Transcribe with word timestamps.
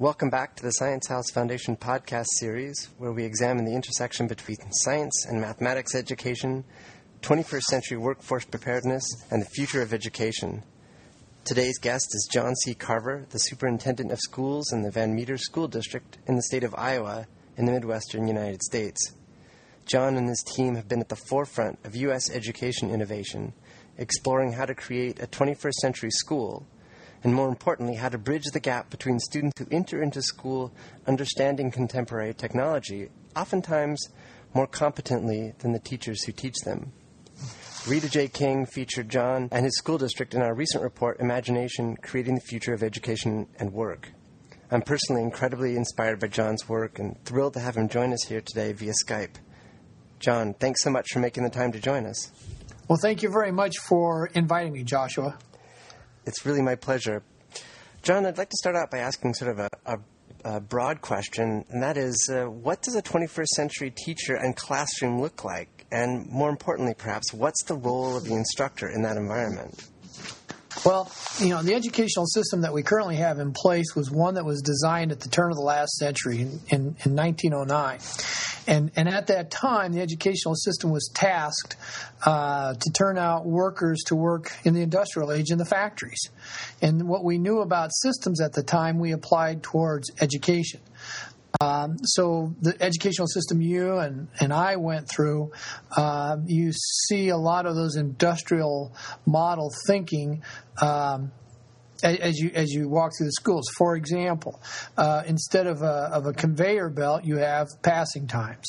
Welcome 0.00 0.30
back 0.30 0.56
to 0.56 0.62
the 0.62 0.70
Science 0.70 1.08
House 1.08 1.30
Foundation 1.30 1.76
podcast 1.76 2.24
series, 2.38 2.88
where 2.96 3.12
we 3.12 3.22
examine 3.22 3.66
the 3.66 3.74
intersection 3.74 4.26
between 4.26 4.56
science 4.70 5.26
and 5.28 5.38
mathematics 5.38 5.94
education, 5.94 6.64
21st 7.20 7.64
century 7.64 7.98
workforce 7.98 8.46
preparedness, 8.46 9.04
and 9.30 9.42
the 9.42 9.50
future 9.50 9.82
of 9.82 9.92
education. 9.92 10.62
Today's 11.44 11.78
guest 11.78 12.06
is 12.14 12.30
John 12.32 12.56
C. 12.56 12.72
Carver, 12.72 13.26
the 13.28 13.36
superintendent 13.40 14.10
of 14.10 14.18
schools 14.20 14.72
in 14.72 14.80
the 14.80 14.90
Van 14.90 15.14
Meter 15.14 15.36
School 15.36 15.68
District 15.68 16.16
in 16.26 16.34
the 16.34 16.44
state 16.44 16.64
of 16.64 16.74
Iowa 16.78 17.26
in 17.58 17.66
the 17.66 17.72
Midwestern 17.72 18.26
United 18.26 18.62
States. 18.62 19.12
John 19.84 20.16
and 20.16 20.30
his 20.30 20.42
team 20.56 20.76
have 20.76 20.88
been 20.88 21.00
at 21.00 21.10
the 21.10 21.24
forefront 21.28 21.78
of 21.84 21.94
U.S. 21.94 22.30
education 22.30 22.90
innovation, 22.90 23.52
exploring 23.98 24.52
how 24.52 24.64
to 24.64 24.74
create 24.74 25.22
a 25.22 25.26
21st 25.26 25.74
century 25.74 26.10
school 26.10 26.66
and 27.22 27.34
more 27.34 27.48
importantly, 27.48 27.96
how 27.96 28.08
to 28.08 28.18
bridge 28.18 28.46
the 28.52 28.60
gap 28.60 28.90
between 28.90 29.18
students 29.18 29.58
who 29.58 29.66
enter 29.70 30.02
into 30.02 30.22
school 30.22 30.72
understanding 31.06 31.70
contemporary 31.70 32.34
technology, 32.34 33.08
oftentimes 33.36 34.08
more 34.54 34.66
competently 34.66 35.54
than 35.58 35.72
the 35.72 35.78
teachers 35.78 36.24
who 36.24 36.32
teach 36.32 36.56
them. 36.64 36.92
Rita 37.86 38.10
J. 38.10 38.28
King 38.28 38.66
featured 38.66 39.08
John 39.08 39.48
and 39.52 39.64
his 39.64 39.76
school 39.78 39.96
district 39.96 40.34
in 40.34 40.42
our 40.42 40.54
recent 40.54 40.82
report, 40.82 41.20
Imagination 41.20 41.96
Creating 41.96 42.34
the 42.34 42.40
Future 42.42 42.74
of 42.74 42.82
Education 42.82 43.46
and 43.58 43.72
Work. 43.72 44.12
I'm 44.70 44.82
personally 44.82 45.22
incredibly 45.22 45.76
inspired 45.76 46.20
by 46.20 46.28
John's 46.28 46.68
work 46.68 46.98
and 46.98 47.22
thrilled 47.24 47.54
to 47.54 47.60
have 47.60 47.76
him 47.76 47.88
join 47.88 48.12
us 48.12 48.22
here 48.24 48.40
today 48.40 48.72
via 48.72 48.92
Skype. 49.04 49.36
John, 50.20 50.54
thanks 50.54 50.82
so 50.82 50.90
much 50.90 51.06
for 51.12 51.18
making 51.18 51.42
the 51.42 51.50
time 51.50 51.72
to 51.72 51.80
join 51.80 52.06
us. 52.06 52.30
Well, 52.86 52.98
thank 53.00 53.22
you 53.22 53.30
very 53.30 53.50
much 53.50 53.78
for 53.78 54.26
inviting 54.34 54.72
me, 54.72 54.84
Joshua. 54.84 55.38
It's 56.30 56.46
really 56.46 56.62
my 56.62 56.76
pleasure. 56.76 57.24
John, 58.02 58.24
I'd 58.24 58.38
like 58.38 58.50
to 58.50 58.56
start 58.56 58.76
out 58.76 58.88
by 58.88 58.98
asking 58.98 59.34
sort 59.34 59.50
of 59.50 59.68
a, 59.84 59.98
a, 60.44 60.60
broad 60.60 61.00
question, 61.00 61.64
and 61.70 61.82
that 61.82 61.96
is 61.96 62.30
uh, 62.32 62.44
what 62.44 62.82
does 62.82 62.94
a 62.94 63.02
21st 63.02 63.48
century 63.48 63.90
teacher 63.90 64.36
and 64.36 64.54
classroom 64.54 65.20
look 65.20 65.42
like? 65.42 65.86
And 65.90 66.30
more 66.30 66.48
importantly, 66.48 66.94
perhaps, 66.96 67.34
what's 67.34 67.64
the 67.64 67.74
role 67.74 68.16
of 68.16 68.26
the 68.26 68.34
instructor 68.34 68.88
in 68.88 69.02
that 69.02 69.16
environment? 69.16 69.88
Well, 70.86 71.10
you 71.40 71.48
know, 71.48 71.64
the 71.64 71.74
educational 71.74 72.26
system 72.26 72.60
that 72.60 72.72
we 72.72 72.84
currently 72.84 73.16
have 73.16 73.40
in 73.40 73.52
place 73.52 73.96
was 73.96 74.08
one 74.08 74.34
that 74.34 74.44
was 74.44 74.62
designed 74.62 75.10
at 75.10 75.18
the 75.18 75.30
turn 75.30 75.50
of 75.50 75.56
the 75.56 75.64
last 75.64 75.90
century 75.96 76.42
in, 76.42 76.60
in, 76.68 76.96
in 77.04 77.16
1909. 77.16 77.98
And, 78.70 78.92
and 78.94 79.08
at 79.08 79.26
that 79.26 79.50
time, 79.50 79.92
the 79.92 80.00
educational 80.00 80.54
system 80.54 80.90
was 80.90 81.10
tasked 81.12 81.76
uh, 82.24 82.74
to 82.74 82.90
turn 82.92 83.18
out 83.18 83.44
workers 83.44 84.04
to 84.06 84.14
work 84.14 84.52
in 84.64 84.74
the 84.74 84.80
industrial 84.80 85.32
age 85.32 85.50
in 85.50 85.58
the 85.58 85.64
factories. 85.64 86.30
And 86.80 87.08
what 87.08 87.24
we 87.24 87.36
knew 87.36 87.58
about 87.58 87.90
systems 87.92 88.40
at 88.40 88.52
the 88.52 88.62
time, 88.62 89.00
we 89.00 89.10
applied 89.10 89.64
towards 89.64 90.12
education. 90.20 90.80
Um, 91.60 91.98
so 92.04 92.54
the 92.62 92.80
educational 92.80 93.26
system 93.26 93.60
you 93.60 93.98
and, 93.98 94.28
and 94.38 94.52
I 94.52 94.76
went 94.76 95.08
through, 95.08 95.50
uh, 95.96 96.36
you 96.46 96.70
see 96.72 97.30
a 97.30 97.36
lot 97.36 97.66
of 97.66 97.74
those 97.74 97.96
industrial 97.96 98.94
model 99.26 99.72
thinking 99.84 100.44
um, 100.80 101.32
as 102.02 102.38
you 102.38 102.50
as 102.54 102.70
you 102.70 102.88
walk 102.88 103.12
through 103.16 103.26
the 103.26 103.32
schools. 103.32 103.68
For 103.76 103.96
example, 103.96 104.60
uh, 104.96 105.22
instead 105.26 105.66
of 105.66 105.82
a, 105.82 106.10
of 106.12 106.26
a 106.26 106.32
conveyor 106.32 106.90
belt, 106.90 107.24
you 107.24 107.38
have 107.38 107.68
passing 107.82 108.26
times. 108.26 108.66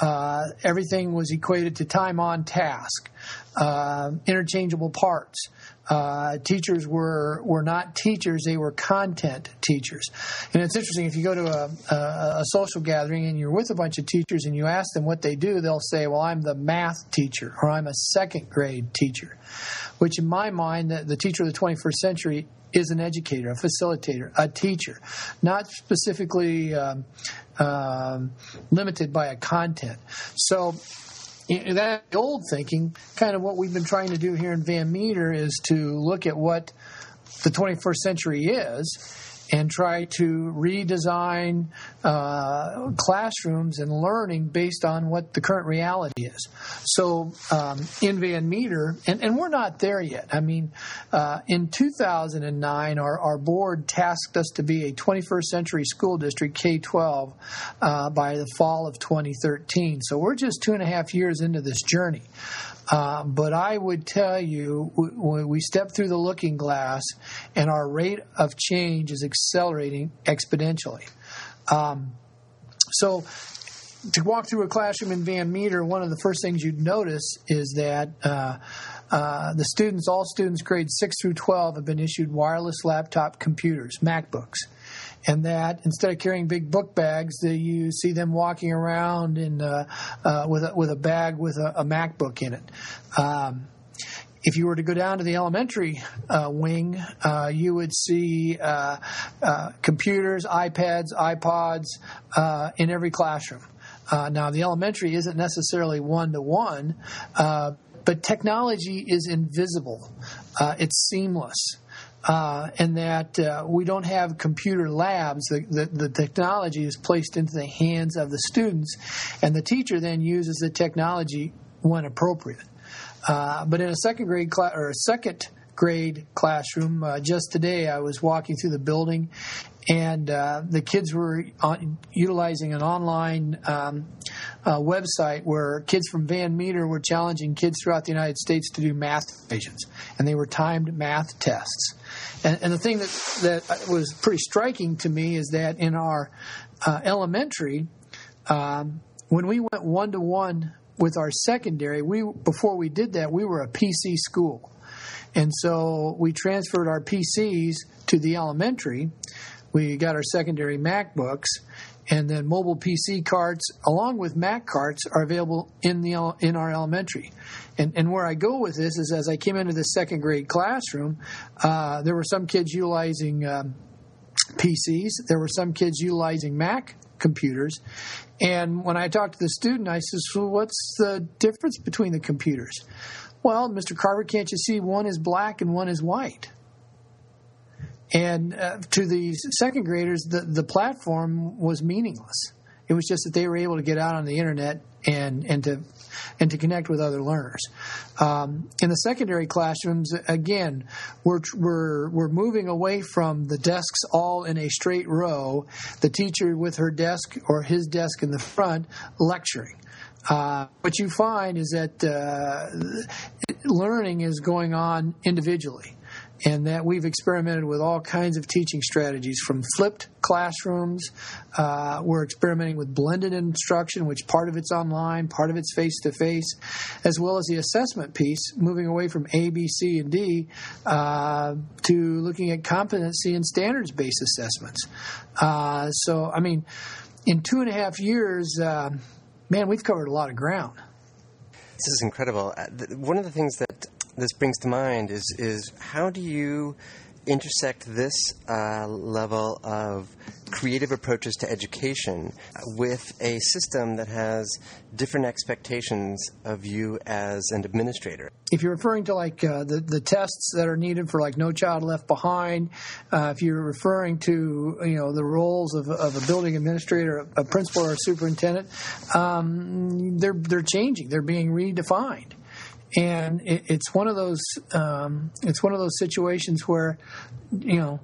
Uh, 0.00 0.44
everything 0.64 1.12
was 1.12 1.30
equated 1.30 1.76
to 1.76 1.84
time 1.84 2.20
on 2.20 2.44
task, 2.44 3.10
uh, 3.56 4.10
interchangeable 4.26 4.90
parts. 4.90 5.48
Uh, 5.90 6.38
teachers 6.38 6.86
were 6.86 7.42
were 7.44 7.62
not 7.62 7.96
teachers; 7.96 8.44
they 8.46 8.56
were 8.56 8.70
content 8.70 9.50
teachers. 9.60 10.08
And 10.54 10.62
it's 10.62 10.76
interesting 10.76 11.06
if 11.06 11.16
you 11.16 11.24
go 11.24 11.34
to 11.34 11.46
a, 11.46 11.94
a, 11.94 11.96
a, 12.40 12.42
social 12.44 12.80
gathering 12.80 13.26
and 13.26 13.36
you're 13.36 13.50
with 13.50 13.70
a 13.70 13.74
bunch 13.74 13.98
of 13.98 14.06
teachers 14.06 14.44
and 14.44 14.54
you 14.54 14.66
ask 14.66 14.94
them 14.94 15.04
what 15.04 15.20
they 15.20 15.34
do, 15.34 15.60
they'll 15.60 15.80
say, 15.80 16.06
"Well, 16.06 16.20
I'm 16.20 16.42
the 16.42 16.54
math 16.54 17.10
teacher," 17.10 17.52
or 17.60 17.70
"I'm 17.70 17.88
a 17.88 17.94
second 17.94 18.48
grade 18.48 18.94
teacher." 18.94 19.36
Which, 20.00 20.18
in 20.18 20.26
my 20.26 20.50
mind, 20.50 20.90
the, 20.90 21.16
teacher 21.16 21.42
of 21.42 21.52
the 21.52 21.58
21st 21.58 21.92
century 21.92 22.48
is 22.72 22.90
an 22.90 23.00
educator, 23.00 23.50
a 23.50 23.54
facilitator, 23.54 24.32
a 24.36 24.48
teacher, 24.48 24.98
not 25.42 25.66
specifically 25.66 26.74
um, 26.74 27.04
um, 27.58 28.32
limited 28.70 29.12
by 29.12 29.26
a 29.26 29.36
content. 29.36 29.98
So 30.36 30.74
that 31.48 32.04
old 32.14 32.44
thinking, 32.50 32.96
kind 33.16 33.36
of 33.36 33.42
what 33.42 33.56
we've 33.56 33.74
been 33.74 33.84
trying 33.84 34.08
to 34.08 34.18
do 34.18 34.34
here 34.34 34.52
in 34.52 34.64
Van 34.64 34.90
Meter 34.90 35.32
is 35.32 35.60
to 35.64 35.98
look 35.98 36.26
at 36.26 36.36
what 36.36 36.72
the 37.42 37.50
21st 37.50 37.96
century 37.96 38.46
is 38.46 39.29
and 39.52 39.70
try 39.70 40.04
to 40.04 40.52
redesign 40.56 41.66
uh, 42.04 42.90
classrooms 42.96 43.78
and 43.78 43.90
learning 43.90 44.48
based 44.48 44.84
on 44.84 45.08
what 45.08 45.34
the 45.34 45.40
current 45.40 45.66
reality 45.66 46.24
is. 46.24 46.48
So 46.84 47.32
um, 47.50 47.80
in 48.00 48.20
Van 48.20 48.48
Meter, 48.48 48.96
and, 49.06 49.22
and, 49.22 49.36
we're 49.36 49.48
not 49.48 49.78
there 49.78 50.00
yet. 50.00 50.28
I 50.32 50.40
mean, 50.40 50.72
uh, 51.12 51.40
in 51.46 51.68
2009, 51.68 52.98
our, 52.98 53.20
our 53.20 53.38
board 53.38 53.88
tasked 53.88 54.36
us 54.36 54.48
to 54.56 54.62
be 54.62 54.84
a 54.84 54.92
21st 54.92 55.44
century 55.44 55.84
school 55.84 56.18
district, 56.18 56.56
K 56.56 56.78
12, 56.78 57.32
uh, 57.80 58.10
by 58.10 58.36
the 58.36 58.46
fall 58.56 58.86
of 58.86 58.98
2013. 58.98 60.00
So 60.02 60.18
we're 60.18 60.34
just 60.34 60.62
two 60.62 60.72
and 60.74 60.82
a 60.82 60.86
half 60.86 61.14
years 61.14 61.40
into 61.40 61.60
this 61.60 61.82
journey. 61.82 62.22
Uh, 62.90 63.22
but 63.24 63.52
I 63.52 63.78
would 63.78 64.06
tell 64.06 64.40
you, 64.40 64.90
when 64.96 65.48
we 65.48 65.60
step 65.60 65.92
through 65.94 66.08
the 66.08 66.16
looking 66.16 66.56
glass, 66.56 67.02
and 67.54 67.70
our 67.70 67.88
rate 67.88 68.20
of 68.36 68.56
change 68.56 69.12
is 69.12 69.22
accelerating 69.22 70.10
exponentially. 70.24 71.08
Um, 71.70 72.12
so, 72.92 73.24
to 74.12 74.22
walk 74.24 74.48
through 74.48 74.64
a 74.64 74.68
classroom 74.68 75.12
in 75.12 75.24
Van 75.24 75.52
Meter, 75.52 75.84
one 75.84 76.02
of 76.02 76.10
the 76.10 76.18
first 76.22 76.40
things 76.42 76.62
you'd 76.62 76.80
notice 76.80 77.36
is 77.46 77.74
that 77.76 78.08
uh, 78.24 78.56
uh, 79.10 79.54
the 79.54 79.64
students, 79.64 80.08
all 80.08 80.24
students 80.24 80.62
grades 80.62 80.96
6 80.98 81.14
through 81.20 81.34
12, 81.34 81.76
have 81.76 81.84
been 81.84 81.98
issued 81.98 82.32
wireless 82.32 82.84
laptop 82.84 83.38
computers, 83.38 83.98
MacBooks 84.02 84.56
and 85.26 85.44
that 85.44 85.80
instead 85.84 86.10
of 86.10 86.18
carrying 86.18 86.46
big 86.46 86.70
book 86.70 86.94
bags, 86.94 87.38
that 87.38 87.56
you 87.56 87.92
see 87.92 88.12
them 88.12 88.32
walking 88.32 88.72
around 88.72 89.38
in 89.38 89.60
uh, 89.60 89.84
uh, 90.24 90.46
with 90.48 90.64
a, 90.64 90.72
with 90.74 90.90
a 90.90 90.96
bag 90.96 91.36
with 91.36 91.56
a, 91.56 91.80
a 91.80 91.84
MacBook 91.84 92.42
in 92.42 92.54
it. 92.54 92.62
Um, 93.18 93.66
if 94.42 94.56
you 94.56 94.66
were 94.66 94.76
to 94.76 94.82
go 94.82 94.94
down 94.94 95.18
to 95.18 95.24
the 95.24 95.36
elementary 95.36 96.02
uh, 96.30 96.48
wing, 96.50 96.96
uh, 97.22 97.50
you 97.52 97.74
would 97.74 97.94
see 97.94 98.58
uh, 98.58 98.96
uh 99.42 99.72
computers, 99.82 100.46
iPads, 100.46 101.12
iPods 101.12 101.86
in 102.78 102.90
every 102.90 103.10
classroom. 103.10 103.66
Now, 104.10 104.50
the 104.50 104.62
elementary 104.62 105.14
isn't 105.14 105.36
necessarily 105.36 106.00
one 106.00 106.32
to 106.32 106.40
one, 106.40 106.96
but 107.36 108.22
technology 108.22 109.04
is 109.06 109.28
invisible. 109.30 110.10
it's 110.78 111.08
seamless 111.08 111.76
uh, 112.24 112.68
and 112.78 112.96
that 112.96 113.38
uh, 113.38 113.64
we 113.66 113.84
don't 113.84 114.04
have 114.04 114.36
computer 114.38 114.90
labs. 114.90 115.46
The, 115.46 115.66
the, 115.70 115.86
the, 115.86 116.08
technology 116.08 116.84
is 116.84 116.96
placed 116.96 117.36
into 117.36 117.54
the 117.54 117.66
hands 117.66 118.16
of 118.16 118.30
the 118.30 118.38
students, 118.50 118.96
and 119.42 119.54
the 119.54 119.62
teacher 119.62 120.00
then 120.00 120.20
uses 120.20 120.56
the 120.56 120.70
technology 120.70 121.52
when 121.80 122.04
appropriate. 122.04 122.62
Uh, 123.26 123.64
but 123.64 123.80
in 123.80 123.88
a 123.88 123.96
second 123.96 124.26
grade 124.26 124.50
class 124.50 124.72
or 124.74 124.90
a 124.90 124.94
second 124.94 125.48
grade 125.74 126.26
classroom, 126.34 127.02
uh, 127.02 127.20
just 127.20 127.52
today 127.52 127.88
I 127.88 128.00
was 128.00 128.22
walking 128.22 128.56
through 128.56 128.70
the 128.70 128.78
building, 128.78 129.30
and 129.88 130.30
uh, 130.30 130.62
the 130.68 130.82
kids 130.82 131.14
were 131.14 131.44
on, 131.60 131.98
utilizing 132.12 132.74
an 132.74 132.82
online 132.82 133.58
um, 133.64 134.06
uh, 134.64 134.78
website 134.78 135.42
where 135.44 135.80
kids 135.80 136.08
from 136.08 136.26
Van 136.26 136.56
Meter 136.56 136.86
were 136.86 137.00
challenging 137.00 137.54
kids 137.54 137.78
throughout 137.82 138.04
the 138.04 138.12
United 138.12 138.36
States 138.36 138.70
to 138.72 138.80
do 138.80 138.92
math 138.92 139.24
equations, 139.44 139.86
and 140.18 140.28
they 140.28 140.34
were 140.34 140.46
timed 140.46 140.92
math 140.96 141.38
tests. 141.38 141.94
And, 142.44 142.58
and 142.62 142.72
the 142.72 142.78
thing 142.78 142.98
that, 142.98 143.08
that 143.42 143.88
was 143.88 144.12
pretty 144.12 144.38
striking 144.38 144.96
to 144.98 145.08
me 145.08 145.36
is 145.36 145.48
that 145.52 145.78
in 145.78 145.94
our 145.94 146.30
uh, 146.86 147.00
elementary, 147.04 147.86
um, 148.48 149.00
when 149.28 149.46
we 149.46 149.60
went 149.60 149.84
one 149.84 150.12
to 150.12 150.20
one 150.20 150.74
with 150.98 151.16
our 151.16 151.30
secondary, 151.30 152.02
we 152.02 152.22
before 152.44 152.76
we 152.76 152.88
did 152.88 153.14
that, 153.14 153.32
we 153.32 153.44
were 153.44 153.62
a 153.62 153.68
PC 153.68 154.16
school. 154.16 154.70
And 155.34 155.52
so 155.54 156.16
we 156.18 156.32
transferred 156.32 156.88
our 156.88 157.00
PCs 157.00 157.76
to 158.06 158.18
the 158.18 158.36
elementary. 158.36 159.10
We 159.72 159.96
got 159.96 160.16
our 160.16 160.22
secondary 160.22 160.78
MacBooks, 160.78 161.46
and 162.10 162.28
then 162.28 162.46
mobile 162.46 162.76
PC 162.76 163.24
carts, 163.24 163.64
along 163.86 164.18
with 164.18 164.34
Mac 164.34 164.66
carts, 164.66 165.02
are 165.12 165.22
available 165.22 165.72
in 165.82 166.00
the 166.00 166.34
in 166.40 166.56
our 166.56 166.72
elementary. 166.72 167.30
And, 167.78 167.92
and 167.96 168.10
where 168.10 168.26
I 168.26 168.34
go 168.34 168.58
with 168.58 168.76
this 168.76 168.98
is 168.98 169.12
as 169.16 169.28
I 169.28 169.36
came 169.36 169.56
into 169.56 169.72
the 169.72 169.84
second 169.84 170.20
grade 170.20 170.48
classroom, 170.48 171.18
uh, 171.62 172.02
there 172.02 172.14
were 172.14 172.24
some 172.24 172.46
kids 172.46 172.72
utilizing 172.72 173.46
um, 173.46 173.74
PCs, 174.54 175.10
there 175.28 175.38
were 175.38 175.48
some 175.48 175.72
kids 175.72 176.00
utilizing 176.00 176.56
Mac 176.56 176.96
computers. 177.18 177.80
And 178.40 178.82
when 178.84 178.96
I 178.96 179.08
talked 179.08 179.34
to 179.34 179.38
the 179.40 179.50
student, 179.50 179.88
I 179.88 180.00
said, 180.00 180.20
"So 180.32 180.46
what's 180.46 180.96
the 180.98 181.20
difference 181.38 181.78
between 181.78 182.12
the 182.12 182.20
computers?" 182.20 182.84
Well, 183.42 183.70
Mr. 183.70 183.96
Carver, 183.96 184.24
can't 184.24 184.50
you 184.50 184.58
see 184.58 184.80
one 184.80 185.06
is 185.06 185.18
black 185.18 185.60
and 185.60 185.72
one 185.72 185.88
is 185.88 186.02
white? 186.02 186.50
And 188.12 188.54
uh, 188.54 188.78
to 188.78 189.06
the 189.06 189.34
second 189.34 189.84
graders, 189.84 190.22
the, 190.28 190.40
the 190.40 190.64
platform 190.64 191.58
was 191.58 191.82
meaningless. 191.82 192.52
It 192.88 192.94
was 192.94 193.06
just 193.06 193.22
that 193.24 193.34
they 193.34 193.46
were 193.46 193.56
able 193.56 193.76
to 193.76 193.82
get 193.82 193.98
out 193.98 194.16
on 194.16 194.24
the 194.24 194.38
internet 194.38 194.82
and 195.06 195.44
and 195.46 195.62
to 195.64 195.80
and 196.40 196.50
to 196.50 196.58
connect 196.58 196.88
with 196.88 197.00
other 197.00 197.22
learners. 197.22 197.60
Um, 198.18 198.68
in 198.82 198.90
the 198.90 198.96
secondary 198.96 199.46
classrooms, 199.46 200.12
again, 200.26 200.88
we're, 201.22 201.40
we're 201.54 202.10
we're 202.10 202.28
moving 202.28 202.66
away 202.68 203.02
from 203.02 203.46
the 203.46 203.58
desks 203.58 204.00
all 204.12 204.42
in 204.42 204.58
a 204.58 204.68
straight 204.68 205.08
row, 205.08 205.66
the 206.00 206.10
teacher 206.10 206.56
with 206.56 206.76
her 206.76 206.90
desk 206.90 207.38
or 207.48 207.62
his 207.62 207.86
desk 207.86 208.24
in 208.24 208.32
the 208.32 208.40
front 208.40 208.86
lecturing. 209.20 209.76
Uh, 210.28 210.66
what 210.80 210.98
you 210.98 211.08
find 211.08 211.56
is 211.56 211.70
that 211.70 212.04
uh, 212.04 212.66
learning 213.64 214.20
is 214.20 214.40
going 214.40 214.74
on 214.74 215.14
individually 215.24 215.96
and 216.44 216.66
that 216.66 216.84
we've 216.84 217.04
experimented 217.04 217.64
with 217.64 217.80
all 217.80 218.00
kinds 218.00 218.36
of 218.36 218.46
teaching 218.46 218.80
strategies 218.82 219.40
from 219.46 219.62
flipped 219.76 220.08
classrooms. 220.20 221.10
Uh, 221.56 222.00
we're 222.02 222.24
experimenting 222.24 222.76
with 222.76 222.94
blended 222.94 223.32
instruction, 223.32 224.06
which 224.06 224.26
part 224.26 224.48
of 224.48 224.56
it's 224.56 224.72
online, 224.72 225.28
part 225.28 225.50
of 225.50 225.56
it's 225.56 225.74
face 225.74 226.00
to 226.00 226.12
face, 226.12 226.56
as 227.04 227.18
well 227.18 227.36
as 227.36 227.46
the 227.46 227.56
assessment 227.56 228.14
piece, 228.14 228.56
moving 228.56 228.86
away 228.86 229.08
from 229.08 229.26
A, 229.32 229.50
B, 229.50 229.68
C, 229.68 229.98
and 229.98 230.10
D 230.10 230.48
uh, 230.86 231.54
to 231.82 232.20
looking 232.20 232.50
at 232.50 232.64
competency 232.64 233.34
and 233.34 233.44
standards 233.44 233.90
based 233.90 234.22
assessments. 234.22 234.86
Uh, 235.40 235.90
so, 235.90 236.30
I 236.30 236.40
mean, 236.40 236.64
in 237.26 237.42
two 237.42 237.60
and 237.60 237.68
a 237.68 237.72
half 237.72 238.00
years, 238.00 238.58
uh, 238.62 238.90
man, 239.48 239.68
we've 239.68 239.84
covered 239.84 240.08
a 240.08 240.12
lot 240.12 240.30
of 240.30 240.36
ground. 240.36 240.76
This 241.52 241.94
is 241.94 242.00
incredible. 242.02 242.52
Uh, 242.56 242.66
one 242.96 243.16
of 243.16 243.24
the 243.24 243.30
things 243.30 243.56
that 243.56 243.69
this 244.16 244.32
brings 244.32 244.58
to 244.58 244.68
mind 244.68 245.10
is 245.10 245.24
is 245.38 245.72
how 245.78 246.10
do 246.10 246.20
you 246.20 246.76
intersect 247.26 247.84
this 247.86 248.12
uh, 248.48 248.86
level 248.88 249.60
of 249.62 250.08
creative 250.50 250.90
approaches 250.90 251.34
to 251.36 251.50
education 251.50 252.32
with 252.76 253.12
a 253.20 253.38
system 253.38 253.96
that 253.96 254.08
has 254.08 254.50
different 254.96 255.26
expectations 255.26 256.28
of 256.44 256.66
you 256.66 256.98
as 257.06 257.48
an 257.52 257.64
administrator. 257.64 258.32
If 258.50 258.62
you're 258.62 258.74
referring 258.74 259.04
to 259.04 259.14
like 259.14 259.44
uh, 259.44 259.64
the 259.64 259.80
the 259.80 260.00
tests 260.00 260.52
that 260.56 260.66
are 260.66 260.76
needed 260.76 261.08
for 261.08 261.20
like 261.20 261.36
No 261.36 261.52
Child 261.52 261.84
Left 261.84 262.08
Behind, 262.08 262.70
uh, 263.12 263.32
if 263.36 263.42
you're 263.42 263.62
referring 263.62 264.18
to 264.20 264.78
you 264.82 264.96
know 264.96 265.12
the 265.12 265.24
roles 265.24 265.74
of, 265.74 265.88
of 265.88 266.20
a 266.20 266.26
building 266.26 266.56
administrator, 266.56 267.28
a 267.36 267.44
principal, 267.44 267.86
or 267.86 267.92
a 267.92 267.98
superintendent, 267.98 268.68
um, 269.14 270.18
they're 270.18 270.34
they're 270.34 270.62
changing. 270.62 271.08
They're 271.10 271.22
being 271.22 271.52
redefined 271.52 272.32
and 272.96 273.40
it, 273.42 273.64
it's 273.66 273.94
one 273.94 274.08
of 274.08 274.16
those 274.16 274.40
um, 274.72 275.30
it's 275.42 275.62
one 275.62 275.72
of 275.72 275.78
those 275.78 275.98
situations 275.98 276.66
where 276.66 276.98
you 277.52 277.78
know 277.78 278.00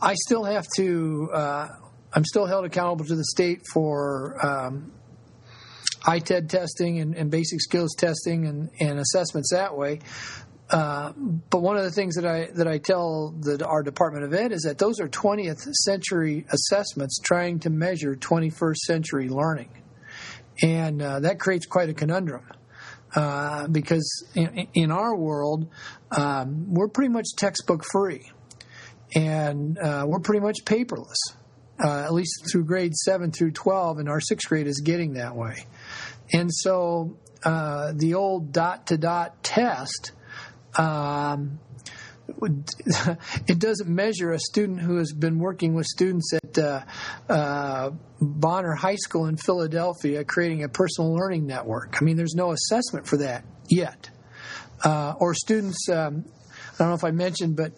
I 0.00 0.14
still 0.14 0.44
have 0.44 0.66
to 0.76 1.30
uh, 1.32 1.68
I'm 2.12 2.24
still 2.24 2.46
held 2.46 2.64
accountable 2.64 3.04
to 3.06 3.16
the 3.16 3.24
state 3.24 3.60
for 3.72 4.36
um, 4.44 4.92
ITED 6.06 6.50
testing 6.50 7.00
and, 7.00 7.14
and, 7.14 7.30
basic 7.30 7.60
skills 7.60 7.94
testing 7.96 8.46
and, 8.46 8.70
and 8.80 8.98
assessments 8.98 9.50
that 9.52 9.76
way. 9.76 10.00
Uh, 10.68 11.12
but 11.50 11.60
one 11.60 11.76
of 11.76 11.84
the 11.84 11.90
things 11.90 12.16
that 12.16 12.26
I 12.26 12.48
that 12.54 12.66
I 12.66 12.78
tell 12.78 13.34
the, 13.38 13.64
our 13.66 13.82
Department 13.82 14.24
of 14.24 14.32
Ed 14.32 14.52
is 14.52 14.62
that 14.62 14.78
those 14.78 15.00
are 15.00 15.08
20th 15.08 15.60
century 15.84 16.46
assessments 16.50 17.18
trying 17.22 17.60
to 17.60 17.70
measure 17.70 18.16
21st 18.16 18.76
century 18.76 19.28
learning, 19.28 19.68
and 20.62 21.02
uh, 21.02 21.20
that 21.20 21.38
creates 21.38 21.66
quite 21.66 21.90
a 21.90 21.94
conundrum. 21.94 22.44
Uh, 23.14 23.68
because 23.68 24.24
in, 24.34 24.68
in, 24.72 24.90
our 24.90 25.14
world, 25.14 25.68
um, 26.10 26.72
we're 26.72 26.88
pretty 26.88 27.12
much 27.12 27.26
textbook 27.36 27.84
free, 27.92 28.30
and 29.14 29.78
uh, 29.78 30.04
we're 30.06 30.20
pretty 30.20 30.40
much 30.40 30.64
paperless. 30.64 31.18
Uh, 31.82 32.04
at 32.04 32.12
least 32.12 32.46
through 32.50 32.64
grade 32.64 32.94
seven 32.94 33.30
through 33.30 33.50
twelve, 33.50 33.98
and 33.98 34.08
our 34.08 34.20
sixth 34.20 34.48
grade 34.48 34.66
is 34.66 34.80
getting 34.80 35.14
that 35.14 35.34
way. 35.36 35.66
And 36.32 36.48
so 36.52 37.16
uh, 37.44 37.92
the 37.94 38.14
old 38.14 38.52
dot 38.52 38.86
to 38.86 38.96
dot 38.96 39.42
test. 39.42 40.12
Um, 40.78 41.58
it 43.46 43.58
doesn't 43.58 43.88
measure 43.88 44.32
a 44.32 44.38
student 44.38 44.80
who 44.80 44.96
has 44.96 45.12
been 45.12 45.38
working 45.38 45.74
with 45.74 45.86
students 45.86 46.32
at 46.34 46.58
uh, 46.58 46.82
uh, 47.28 47.90
Bonner 48.20 48.74
High 48.74 48.96
School 48.96 49.26
in 49.26 49.36
Philadelphia 49.36 50.24
creating 50.24 50.64
a 50.64 50.68
personal 50.68 51.14
learning 51.14 51.46
network. 51.46 51.98
I 52.00 52.04
mean, 52.04 52.16
there's 52.16 52.34
no 52.34 52.52
assessment 52.52 53.06
for 53.06 53.18
that 53.18 53.44
yet. 53.68 54.10
Uh, 54.84 55.14
or 55.18 55.34
students, 55.34 55.88
um, 55.88 56.24
I 56.74 56.78
don't 56.78 56.88
know 56.88 56.94
if 56.94 57.04
I 57.04 57.12
mentioned, 57.12 57.56
but 57.56 57.72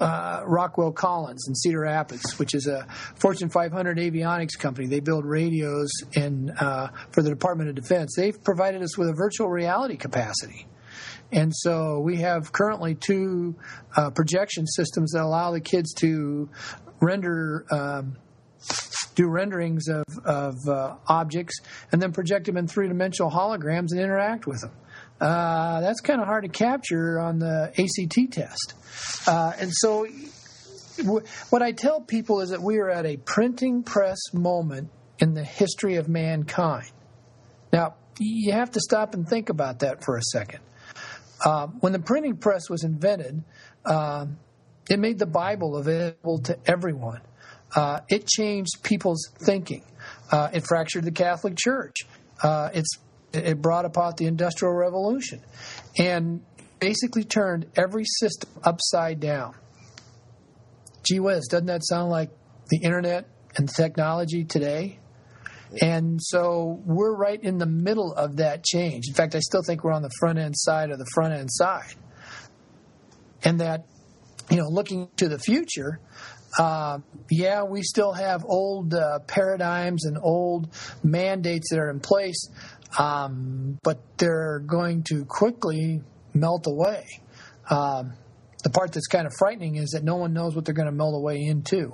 uh, 0.00 0.42
Rockwell 0.44 0.92
Collins 0.92 1.46
in 1.48 1.54
Cedar 1.54 1.80
Rapids, 1.80 2.38
which 2.38 2.54
is 2.54 2.66
a 2.66 2.86
Fortune 3.16 3.50
500 3.50 3.98
avionics 3.98 4.58
company. 4.58 4.88
They 4.88 5.00
build 5.00 5.24
radios 5.24 5.90
uh, 6.16 6.88
for 7.10 7.22
the 7.22 7.30
Department 7.30 7.68
of 7.70 7.76
Defense. 7.76 8.14
They've 8.16 8.42
provided 8.42 8.82
us 8.82 8.96
with 8.98 9.08
a 9.08 9.14
virtual 9.14 9.48
reality 9.48 9.96
capacity. 9.96 10.66
And 11.32 11.52
so 11.54 12.00
we 12.00 12.16
have 12.16 12.52
currently 12.52 12.94
two 12.94 13.56
uh, 13.96 14.10
projection 14.10 14.66
systems 14.66 15.12
that 15.12 15.22
allow 15.22 15.52
the 15.52 15.60
kids 15.60 15.92
to 15.94 16.48
render. 17.00 17.66
Um, 17.70 18.16
do 19.14 19.28
renderings 19.28 19.88
of, 19.88 20.04
of 20.24 20.68
uh, 20.68 20.94
objects 21.08 21.58
and 21.90 22.00
then 22.00 22.12
project 22.12 22.46
them 22.46 22.56
in 22.56 22.68
three 22.68 22.86
dimensional 22.86 23.30
holograms 23.30 23.88
and 23.90 24.00
interact 24.00 24.46
with 24.46 24.60
them. 24.60 24.70
Uh, 25.20 25.80
that's 25.80 26.00
kind 26.00 26.20
of 26.20 26.26
hard 26.26 26.44
to 26.44 26.48
capture 26.48 27.18
on 27.18 27.40
the 27.40 27.72
ACT 27.76 28.32
test. 28.32 28.74
Uh, 29.26 29.52
and 29.58 29.70
so, 29.72 30.06
w- 30.98 31.26
what 31.50 31.62
I 31.62 31.72
tell 31.72 32.00
people 32.00 32.40
is 32.40 32.50
that 32.50 32.62
we 32.62 32.78
are 32.78 32.88
at 32.88 33.06
a 33.06 33.16
printing 33.16 33.82
press 33.82 34.18
moment 34.32 34.90
in 35.18 35.34
the 35.34 35.42
history 35.44 35.96
of 35.96 36.08
mankind. 36.08 36.92
Now, 37.72 37.96
you 38.20 38.52
have 38.52 38.70
to 38.72 38.80
stop 38.80 39.14
and 39.14 39.28
think 39.28 39.48
about 39.48 39.80
that 39.80 40.04
for 40.04 40.16
a 40.16 40.22
second. 40.22 40.60
Uh, 41.44 41.68
when 41.80 41.92
the 41.92 41.98
printing 41.98 42.36
press 42.36 42.68
was 42.68 42.84
invented, 42.84 43.42
uh, 43.84 44.26
it 44.90 44.98
made 44.98 45.18
the 45.18 45.26
Bible 45.26 45.76
available 45.76 46.38
to 46.38 46.58
everyone. 46.66 47.20
Uh, 47.74 48.00
it 48.08 48.26
changed 48.26 48.82
people's 48.82 49.30
thinking. 49.38 49.82
Uh, 50.32 50.48
it 50.52 50.66
fractured 50.66 51.04
the 51.04 51.12
Catholic 51.12 51.56
Church. 51.56 51.96
Uh, 52.42 52.70
it 53.32 53.60
brought 53.60 53.84
about 53.84 54.16
the 54.16 54.26
Industrial 54.26 54.72
Revolution 54.72 55.40
and 55.98 56.42
basically 56.80 57.24
turned 57.24 57.66
every 57.76 58.04
system 58.04 58.50
upside 58.64 59.20
down. 59.20 59.54
Gee 61.02 61.20
whiz, 61.20 61.48
doesn't 61.48 61.66
that 61.66 61.84
sound 61.84 62.10
like 62.10 62.30
the 62.68 62.78
internet 62.78 63.26
and 63.56 63.68
technology 63.68 64.44
today? 64.44 64.98
And 65.82 66.20
so 66.22 66.80
we're 66.84 67.14
right 67.14 67.42
in 67.42 67.58
the 67.58 67.66
middle 67.66 68.12
of 68.12 68.36
that 68.36 68.64
change. 68.64 69.08
In 69.08 69.14
fact, 69.14 69.34
I 69.34 69.40
still 69.40 69.62
think 69.62 69.84
we're 69.84 69.92
on 69.92 70.02
the 70.02 70.10
front 70.18 70.38
end 70.38 70.54
side 70.56 70.90
of 70.90 70.98
the 70.98 71.06
front 71.14 71.34
end 71.34 71.50
side. 71.52 71.94
And 73.44 73.60
that, 73.60 73.84
you 74.50 74.56
know, 74.56 74.68
looking 74.68 75.08
to 75.16 75.28
the 75.28 75.38
future, 75.38 76.00
uh, 76.58 76.98
yeah, 77.30 77.62
we 77.62 77.82
still 77.82 78.12
have 78.12 78.44
old 78.44 78.94
uh, 78.94 79.20
paradigms 79.26 80.06
and 80.06 80.18
old 80.20 80.68
mandates 81.02 81.70
that 81.70 81.78
are 81.78 81.90
in 81.90 82.00
place, 82.00 82.48
um, 82.98 83.78
but 83.82 84.00
they're 84.16 84.60
going 84.60 85.02
to 85.04 85.24
quickly 85.26 86.00
melt 86.34 86.66
away. 86.66 87.04
Um, 87.70 88.14
the 88.64 88.70
part 88.70 88.92
that's 88.92 89.06
kind 89.06 89.26
of 89.26 89.32
frightening 89.38 89.76
is 89.76 89.90
that 89.90 90.02
no 90.02 90.16
one 90.16 90.32
knows 90.32 90.56
what 90.56 90.64
they're 90.64 90.74
going 90.74 90.86
to 90.86 90.92
melt 90.92 91.14
away 91.14 91.42
into. 91.42 91.92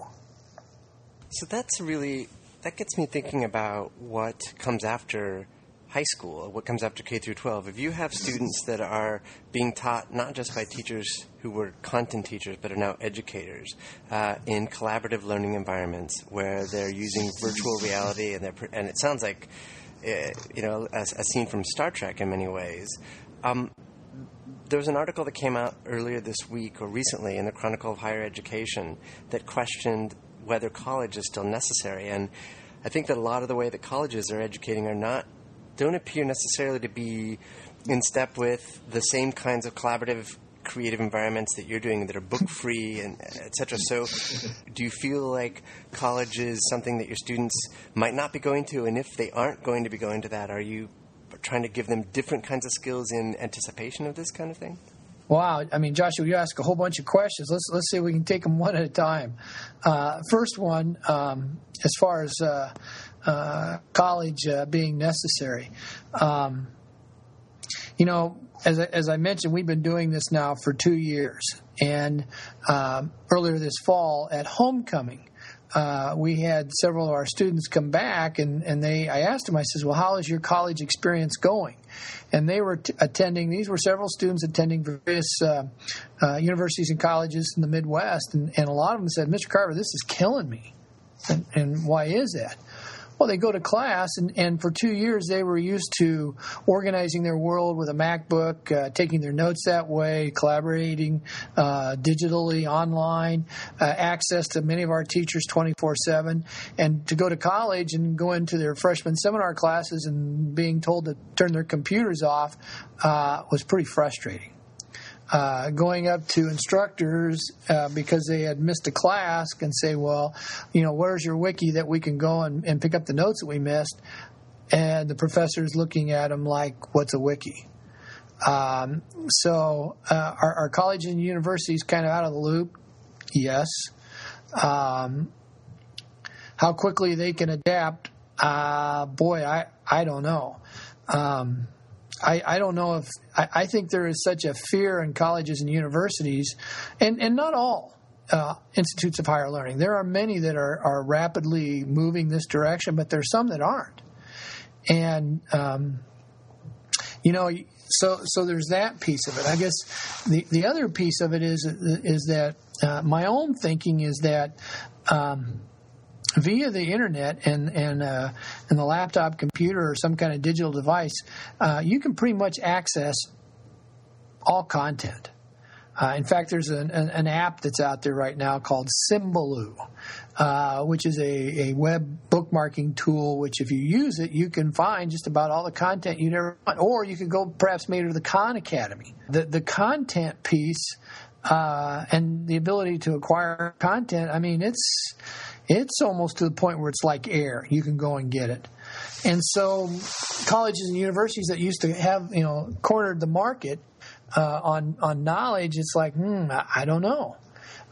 So 1.30 1.46
that's 1.46 1.80
really 1.80 2.28
that 2.64 2.76
gets 2.76 2.96
me 2.96 3.04
thinking 3.04 3.44
about 3.44 3.92
what 3.98 4.40
comes 4.58 4.84
after 4.84 5.46
high 5.88 6.02
school, 6.02 6.50
what 6.50 6.64
comes 6.64 6.82
after 6.82 7.02
K 7.02 7.18
through 7.18 7.34
12. 7.34 7.68
If 7.68 7.78
you 7.78 7.92
have 7.92 8.12
students 8.12 8.64
that 8.66 8.80
are 8.80 9.22
being 9.52 9.74
taught 9.74 10.12
not 10.12 10.32
just 10.32 10.54
by 10.54 10.64
teachers 10.64 11.26
who 11.40 11.50
were 11.50 11.72
content 11.82 12.24
teachers 12.24 12.56
but 12.60 12.72
are 12.72 12.76
now 12.76 12.96
educators 13.00 13.74
uh, 14.10 14.36
in 14.46 14.66
collaborative 14.66 15.24
learning 15.24 15.54
environments 15.54 16.24
where 16.30 16.66
they're 16.66 16.90
using 16.90 17.30
virtual 17.40 17.78
reality 17.82 18.32
and 18.32 18.42
they're 18.42 18.54
and 18.72 18.88
it 18.88 18.98
sounds 18.98 19.22
like 19.22 19.48
uh, 20.02 20.30
you 20.54 20.62
know 20.62 20.88
a, 20.92 21.02
a, 21.02 21.24
scene 21.24 21.46
from 21.46 21.62
Star 21.64 21.90
Trek 21.90 22.20
in 22.22 22.30
many 22.30 22.48
ways. 22.48 22.88
Um, 23.44 23.70
there 24.70 24.78
was 24.78 24.88
an 24.88 24.96
article 24.96 25.24
that 25.26 25.34
came 25.34 25.56
out 25.56 25.76
earlier 25.84 26.20
this 26.20 26.48
week 26.48 26.80
or 26.80 26.88
recently 26.88 27.36
in 27.36 27.44
the 27.44 27.52
Chronicle 27.52 27.92
of 27.92 27.98
Higher 27.98 28.22
Education 28.22 28.96
that 29.30 29.44
questioned 29.44 30.14
whether 30.46 30.68
college 30.70 31.16
is 31.16 31.26
still 31.26 31.44
necessary. 31.44 32.08
And 32.08 32.28
I 32.84 32.88
think 32.88 33.06
that 33.06 33.16
a 33.16 33.20
lot 33.20 33.42
of 33.42 33.48
the 33.48 33.54
way 33.54 33.68
that 33.68 33.82
colleges 33.82 34.30
are 34.30 34.40
educating 34.40 34.86
are 34.86 34.94
not 34.94 35.26
don't 35.76 35.94
appear 35.94 36.24
necessarily 36.24 36.78
to 36.80 36.88
be 36.88 37.38
in 37.88 38.00
step 38.00 38.38
with 38.38 38.80
the 38.90 39.00
same 39.00 39.32
kinds 39.32 39.66
of 39.66 39.74
collaborative 39.74 40.36
creative 40.64 41.00
environments 41.00 41.54
that 41.56 41.66
you're 41.66 41.80
doing 41.80 42.06
that 42.06 42.16
are 42.16 42.20
book 42.20 42.48
free 42.48 43.00
and 43.00 43.20
etc. 43.20 43.78
So, 43.88 44.06
do 44.72 44.82
you 44.82 44.90
feel 44.90 45.30
like 45.30 45.62
college 45.92 46.38
is 46.38 46.66
something 46.70 46.98
that 46.98 47.06
your 47.06 47.16
students 47.16 47.54
might 47.94 48.14
not 48.14 48.32
be 48.32 48.38
going 48.38 48.64
to, 48.66 48.86
and 48.86 48.96
if 48.96 49.16
they 49.16 49.30
aren't 49.30 49.62
going 49.62 49.84
to 49.84 49.90
be 49.90 49.98
going 49.98 50.22
to 50.22 50.28
that, 50.30 50.50
are 50.50 50.60
you 50.60 50.88
trying 51.42 51.62
to 51.62 51.68
give 51.68 51.86
them 51.86 52.02
different 52.12 52.44
kinds 52.44 52.64
of 52.64 52.72
skills 52.72 53.12
in 53.12 53.36
anticipation 53.38 54.06
of 54.06 54.14
this 54.14 54.30
kind 54.30 54.50
of 54.50 54.56
thing? 54.56 54.78
Wow, 55.26 55.64
I 55.72 55.78
mean, 55.78 55.94
Joshua, 55.94 56.26
you 56.26 56.34
ask 56.34 56.58
a 56.58 56.62
whole 56.62 56.76
bunch 56.76 56.98
of 56.98 57.06
questions. 57.06 57.48
Let's 57.50 57.68
let's 57.72 57.90
see 57.90 57.96
if 57.96 58.02
we 58.02 58.12
can 58.12 58.24
take 58.24 58.42
them 58.42 58.58
one 58.66 58.76
at 58.76 58.82
a 58.82 58.88
time. 58.88 59.36
Uh, 59.84 60.20
first 60.30 60.58
one, 60.58 60.98
um, 61.08 61.58
as 61.82 61.92
far 61.98 62.22
as 62.22 62.34
uh, 62.42 62.72
uh, 63.24 63.78
college 63.92 64.46
uh, 64.46 64.66
being 64.66 64.98
necessary, 64.98 65.70
um, 66.12 66.68
you 67.96 68.04
know, 68.04 68.36
as 68.64 68.78
I, 68.78 68.84
as 68.84 69.08
I 69.08 69.16
mentioned, 69.16 69.52
we've 69.54 69.66
been 69.66 69.82
doing 69.82 70.10
this 70.10 70.30
now 70.30 70.54
for 70.54 70.72
two 70.72 70.94
years, 70.94 71.42
and 71.80 72.26
um, 72.68 73.12
earlier 73.30 73.58
this 73.58 73.74
fall 73.84 74.28
at 74.30 74.46
homecoming. 74.46 75.28
Uh, 75.74 76.14
we 76.16 76.36
had 76.40 76.72
several 76.72 77.06
of 77.06 77.12
our 77.12 77.26
students 77.26 77.66
come 77.66 77.90
back, 77.90 78.38
and, 78.38 78.62
and 78.62 78.82
they. 78.82 79.08
I 79.08 79.20
asked 79.22 79.46
them. 79.46 79.56
I 79.56 79.62
says, 79.62 79.84
"Well, 79.84 79.94
how 79.94 80.16
is 80.16 80.28
your 80.28 80.38
college 80.38 80.80
experience 80.80 81.36
going?" 81.36 81.76
And 82.32 82.48
they 82.48 82.60
were 82.60 82.76
t- 82.76 82.94
attending. 83.00 83.50
These 83.50 83.68
were 83.68 83.78
several 83.78 84.08
students 84.08 84.44
attending 84.44 84.84
various 84.84 85.42
uh, 85.42 85.64
uh, 86.22 86.36
universities 86.36 86.90
and 86.90 87.00
colleges 87.00 87.52
in 87.56 87.62
the 87.62 87.68
Midwest, 87.68 88.34
and, 88.34 88.52
and 88.56 88.68
a 88.68 88.72
lot 88.72 88.94
of 88.94 89.00
them 89.00 89.08
said, 89.08 89.28
"Mr. 89.28 89.48
Carver, 89.48 89.74
this 89.74 89.92
is 89.92 90.04
killing 90.06 90.48
me." 90.48 90.74
And, 91.28 91.46
and 91.54 91.86
why 91.86 92.04
is 92.04 92.32
that? 92.32 92.56
Well, 93.18 93.28
they 93.28 93.36
go 93.36 93.52
to 93.52 93.60
class, 93.60 94.16
and, 94.16 94.32
and 94.36 94.60
for 94.60 94.70
two 94.70 94.92
years 94.92 95.26
they 95.28 95.42
were 95.42 95.58
used 95.58 95.92
to 95.98 96.36
organizing 96.66 97.22
their 97.22 97.36
world 97.36 97.76
with 97.76 97.88
a 97.88 97.92
MacBook, 97.92 98.72
uh, 98.72 98.90
taking 98.90 99.20
their 99.20 99.32
notes 99.32 99.64
that 99.66 99.88
way, 99.88 100.32
collaborating 100.36 101.22
uh, 101.56 101.96
digitally, 101.96 102.66
online, 102.66 103.46
uh, 103.80 103.84
access 103.84 104.48
to 104.48 104.62
many 104.62 104.82
of 104.82 104.90
our 104.90 105.04
teachers 105.04 105.44
24 105.48 105.94
7. 105.96 106.44
And 106.78 107.06
to 107.06 107.14
go 107.14 107.28
to 107.28 107.36
college 107.36 107.92
and 107.92 108.16
go 108.16 108.32
into 108.32 108.58
their 108.58 108.74
freshman 108.74 109.14
seminar 109.14 109.54
classes 109.54 110.06
and 110.06 110.54
being 110.54 110.80
told 110.80 111.04
to 111.04 111.16
turn 111.36 111.52
their 111.52 111.64
computers 111.64 112.22
off 112.22 112.56
uh, 113.02 113.42
was 113.50 113.62
pretty 113.62 113.84
frustrating 113.84 114.53
uh, 115.32 115.70
going 115.70 116.08
up 116.08 116.26
to 116.28 116.48
instructors 116.48 117.50
uh, 117.68 117.88
because 117.88 118.26
they 118.28 118.42
had 118.42 118.60
missed 118.60 118.86
a 118.86 118.92
class 118.92 119.48
and 119.60 119.74
say, 119.74 119.94
well, 119.94 120.34
you 120.72 120.82
know, 120.82 120.92
where's 120.92 121.24
your 121.24 121.36
wiki 121.36 121.72
that 121.72 121.86
we 121.88 122.00
can 122.00 122.18
go 122.18 122.42
and, 122.42 122.64
and 122.64 122.80
pick 122.80 122.94
up 122.94 123.06
the 123.06 123.14
notes 123.14 123.40
that 123.40 123.46
we 123.46 123.58
missed? 123.58 124.00
And 124.70 125.08
the 125.08 125.14
professor's 125.14 125.74
looking 125.74 126.10
at 126.10 126.28
them 126.28 126.44
like, 126.44 126.94
what's 126.94 127.14
a 127.14 127.18
wiki? 127.18 127.68
Um, 128.46 129.02
so 129.28 129.96
uh, 130.10 130.34
our, 130.42 130.54
our 130.54 130.68
college 130.68 131.04
and 131.04 131.20
universities 131.20 131.82
kind 131.82 132.04
of 132.04 132.10
out 132.10 132.24
of 132.24 132.32
the 132.32 132.38
loop? 132.38 132.78
Yes. 133.32 133.68
Um, 134.60 135.32
how 136.56 136.72
quickly 136.72 137.14
they 137.14 137.32
can 137.32 137.48
adapt? 137.48 138.10
Uh, 138.38 139.06
boy, 139.06 139.44
I, 139.44 139.66
I 139.90 140.04
don't 140.04 140.22
know. 140.22 140.56
Um, 141.08 141.68
I, 142.24 142.42
I 142.44 142.58
don't 142.58 142.74
know 142.74 142.94
if 142.94 143.08
I, 143.36 143.48
I, 143.54 143.66
think 143.66 143.90
there 143.90 144.06
is 144.06 144.22
such 144.22 144.44
a 144.44 144.54
fear 144.54 145.02
in 145.02 145.12
colleges 145.12 145.60
and 145.60 145.68
universities, 145.68 146.56
and, 147.00 147.20
and 147.20 147.36
not 147.36 147.54
all 147.54 147.94
uh, 148.32 148.54
institutes 148.74 149.18
of 149.18 149.26
higher 149.26 149.50
learning. 149.50 149.78
There 149.78 149.96
are 149.96 150.04
many 150.04 150.40
that 150.40 150.56
are, 150.56 150.80
are 150.82 151.04
rapidly 151.06 151.84
moving 151.84 152.28
this 152.28 152.46
direction, 152.46 152.96
but 152.96 153.10
there's 153.10 153.30
some 153.30 153.48
that 153.48 153.60
aren't. 153.60 154.00
And 154.88 155.40
um, 155.52 156.00
you 157.22 157.32
know, 157.32 157.50
so 157.88 158.20
so 158.24 158.44
there's 158.44 158.68
that 158.70 159.00
piece 159.00 159.26
of 159.28 159.38
it. 159.38 159.46
I 159.46 159.56
guess 159.56 159.72
the 160.24 160.46
the 160.50 160.66
other 160.66 160.88
piece 160.88 161.20
of 161.20 161.32
it 161.32 161.42
is 161.42 161.64
is 161.66 162.26
that 162.28 162.56
uh, 162.82 163.02
my 163.02 163.26
own 163.26 163.54
thinking 163.54 164.00
is 164.00 164.20
that. 164.22 164.58
Um, 165.10 165.60
via 166.36 166.70
the 166.70 166.92
internet 166.92 167.46
and 167.46 167.68
and 167.70 168.02
uh, 168.02 168.30
and 168.70 168.78
the 168.78 168.84
laptop 168.84 169.38
computer 169.38 169.90
or 169.90 169.94
some 169.94 170.16
kind 170.16 170.32
of 170.32 170.42
digital 170.42 170.72
device, 170.72 171.22
uh, 171.60 171.80
you 171.84 172.00
can 172.00 172.14
pretty 172.14 172.34
much 172.34 172.58
access 172.60 173.14
all 174.42 174.64
content. 174.64 175.30
Uh, 175.96 176.14
in 176.16 176.24
fact, 176.24 176.50
there's 176.50 176.70
an, 176.70 176.90
an, 176.90 177.08
an, 177.10 177.28
app 177.28 177.60
that's 177.60 177.78
out 177.78 178.02
there 178.02 178.16
right 178.16 178.36
now 178.36 178.58
called 178.58 178.88
Symbaloo, 179.08 179.76
uh, 180.36 180.82
which 180.82 181.06
is 181.06 181.20
a, 181.20 181.68
a 181.68 181.72
web 181.72 182.18
bookmarking 182.30 182.96
tool. 182.96 183.38
Which, 183.38 183.60
if 183.60 183.70
you 183.70 183.78
use 183.78 184.18
it, 184.18 184.32
you 184.32 184.50
can 184.50 184.72
find 184.72 185.08
just 185.08 185.28
about 185.28 185.52
all 185.52 185.64
the 185.64 185.70
content 185.70 186.18
you 186.18 186.30
never 186.30 186.58
want. 186.66 186.80
Or 186.80 187.04
you 187.04 187.16
could 187.16 187.28
go 187.28 187.46
perhaps 187.46 187.88
maybe 187.88 188.08
to 188.08 188.12
the 188.12 188.20
Khan 188.20 188.56
Academy. 188.56 189.14
The 189.28 189.44
the 189.44 189.60
content 189.60 190.42
piece 190.42 190.96
uh, 191.44 192.04
and 192.10 192.46
the 192.48 192.56
ability 192.56 192.98
to 192.98 193.14
acquire 193.14 193.74
content. 193.78 194.30
I 194.32 194.40
mean, 194.40 194.62
it's 194.62 195.14
it's 195.68 196.00
almost 196.02 196.38
to 196.38 196.44
the 196.44 196.50
point 196.50 196.78
where 196.78 196.90
it's 196.90 197.04
like 197.04 197.28
air. 197.28 197.66
You 197.70 197.82
can 197.82 197.96
go 197.96 198.16
and 198.16 198.30
get 198.30 198.50
it. 198.50 198.68
And 199.24 199.40
so, 199.42 199.90
colleges 200.46 200.86
and 200.88 200.98
universities 200.98 201.46
that 201.48 201.58
used 201.58 201.80
to 201.82 201.92
have, 201.94 202.28
you 202.32 202.42
know, 202.42 202.70
cornered 202.82 203.20
the 203.20 203.26
market 203.26 203.80
uh, 204.36 204.60
on 204.62 204.96
on 205.00 205.24
knowledge, 205.24 205.76
it's 205.76 205.94
like, 205.94 206.14
hmm, 206.14 206.48
I, 206.50 206.84
don't 206.84 207.02
know. 207.02 207.36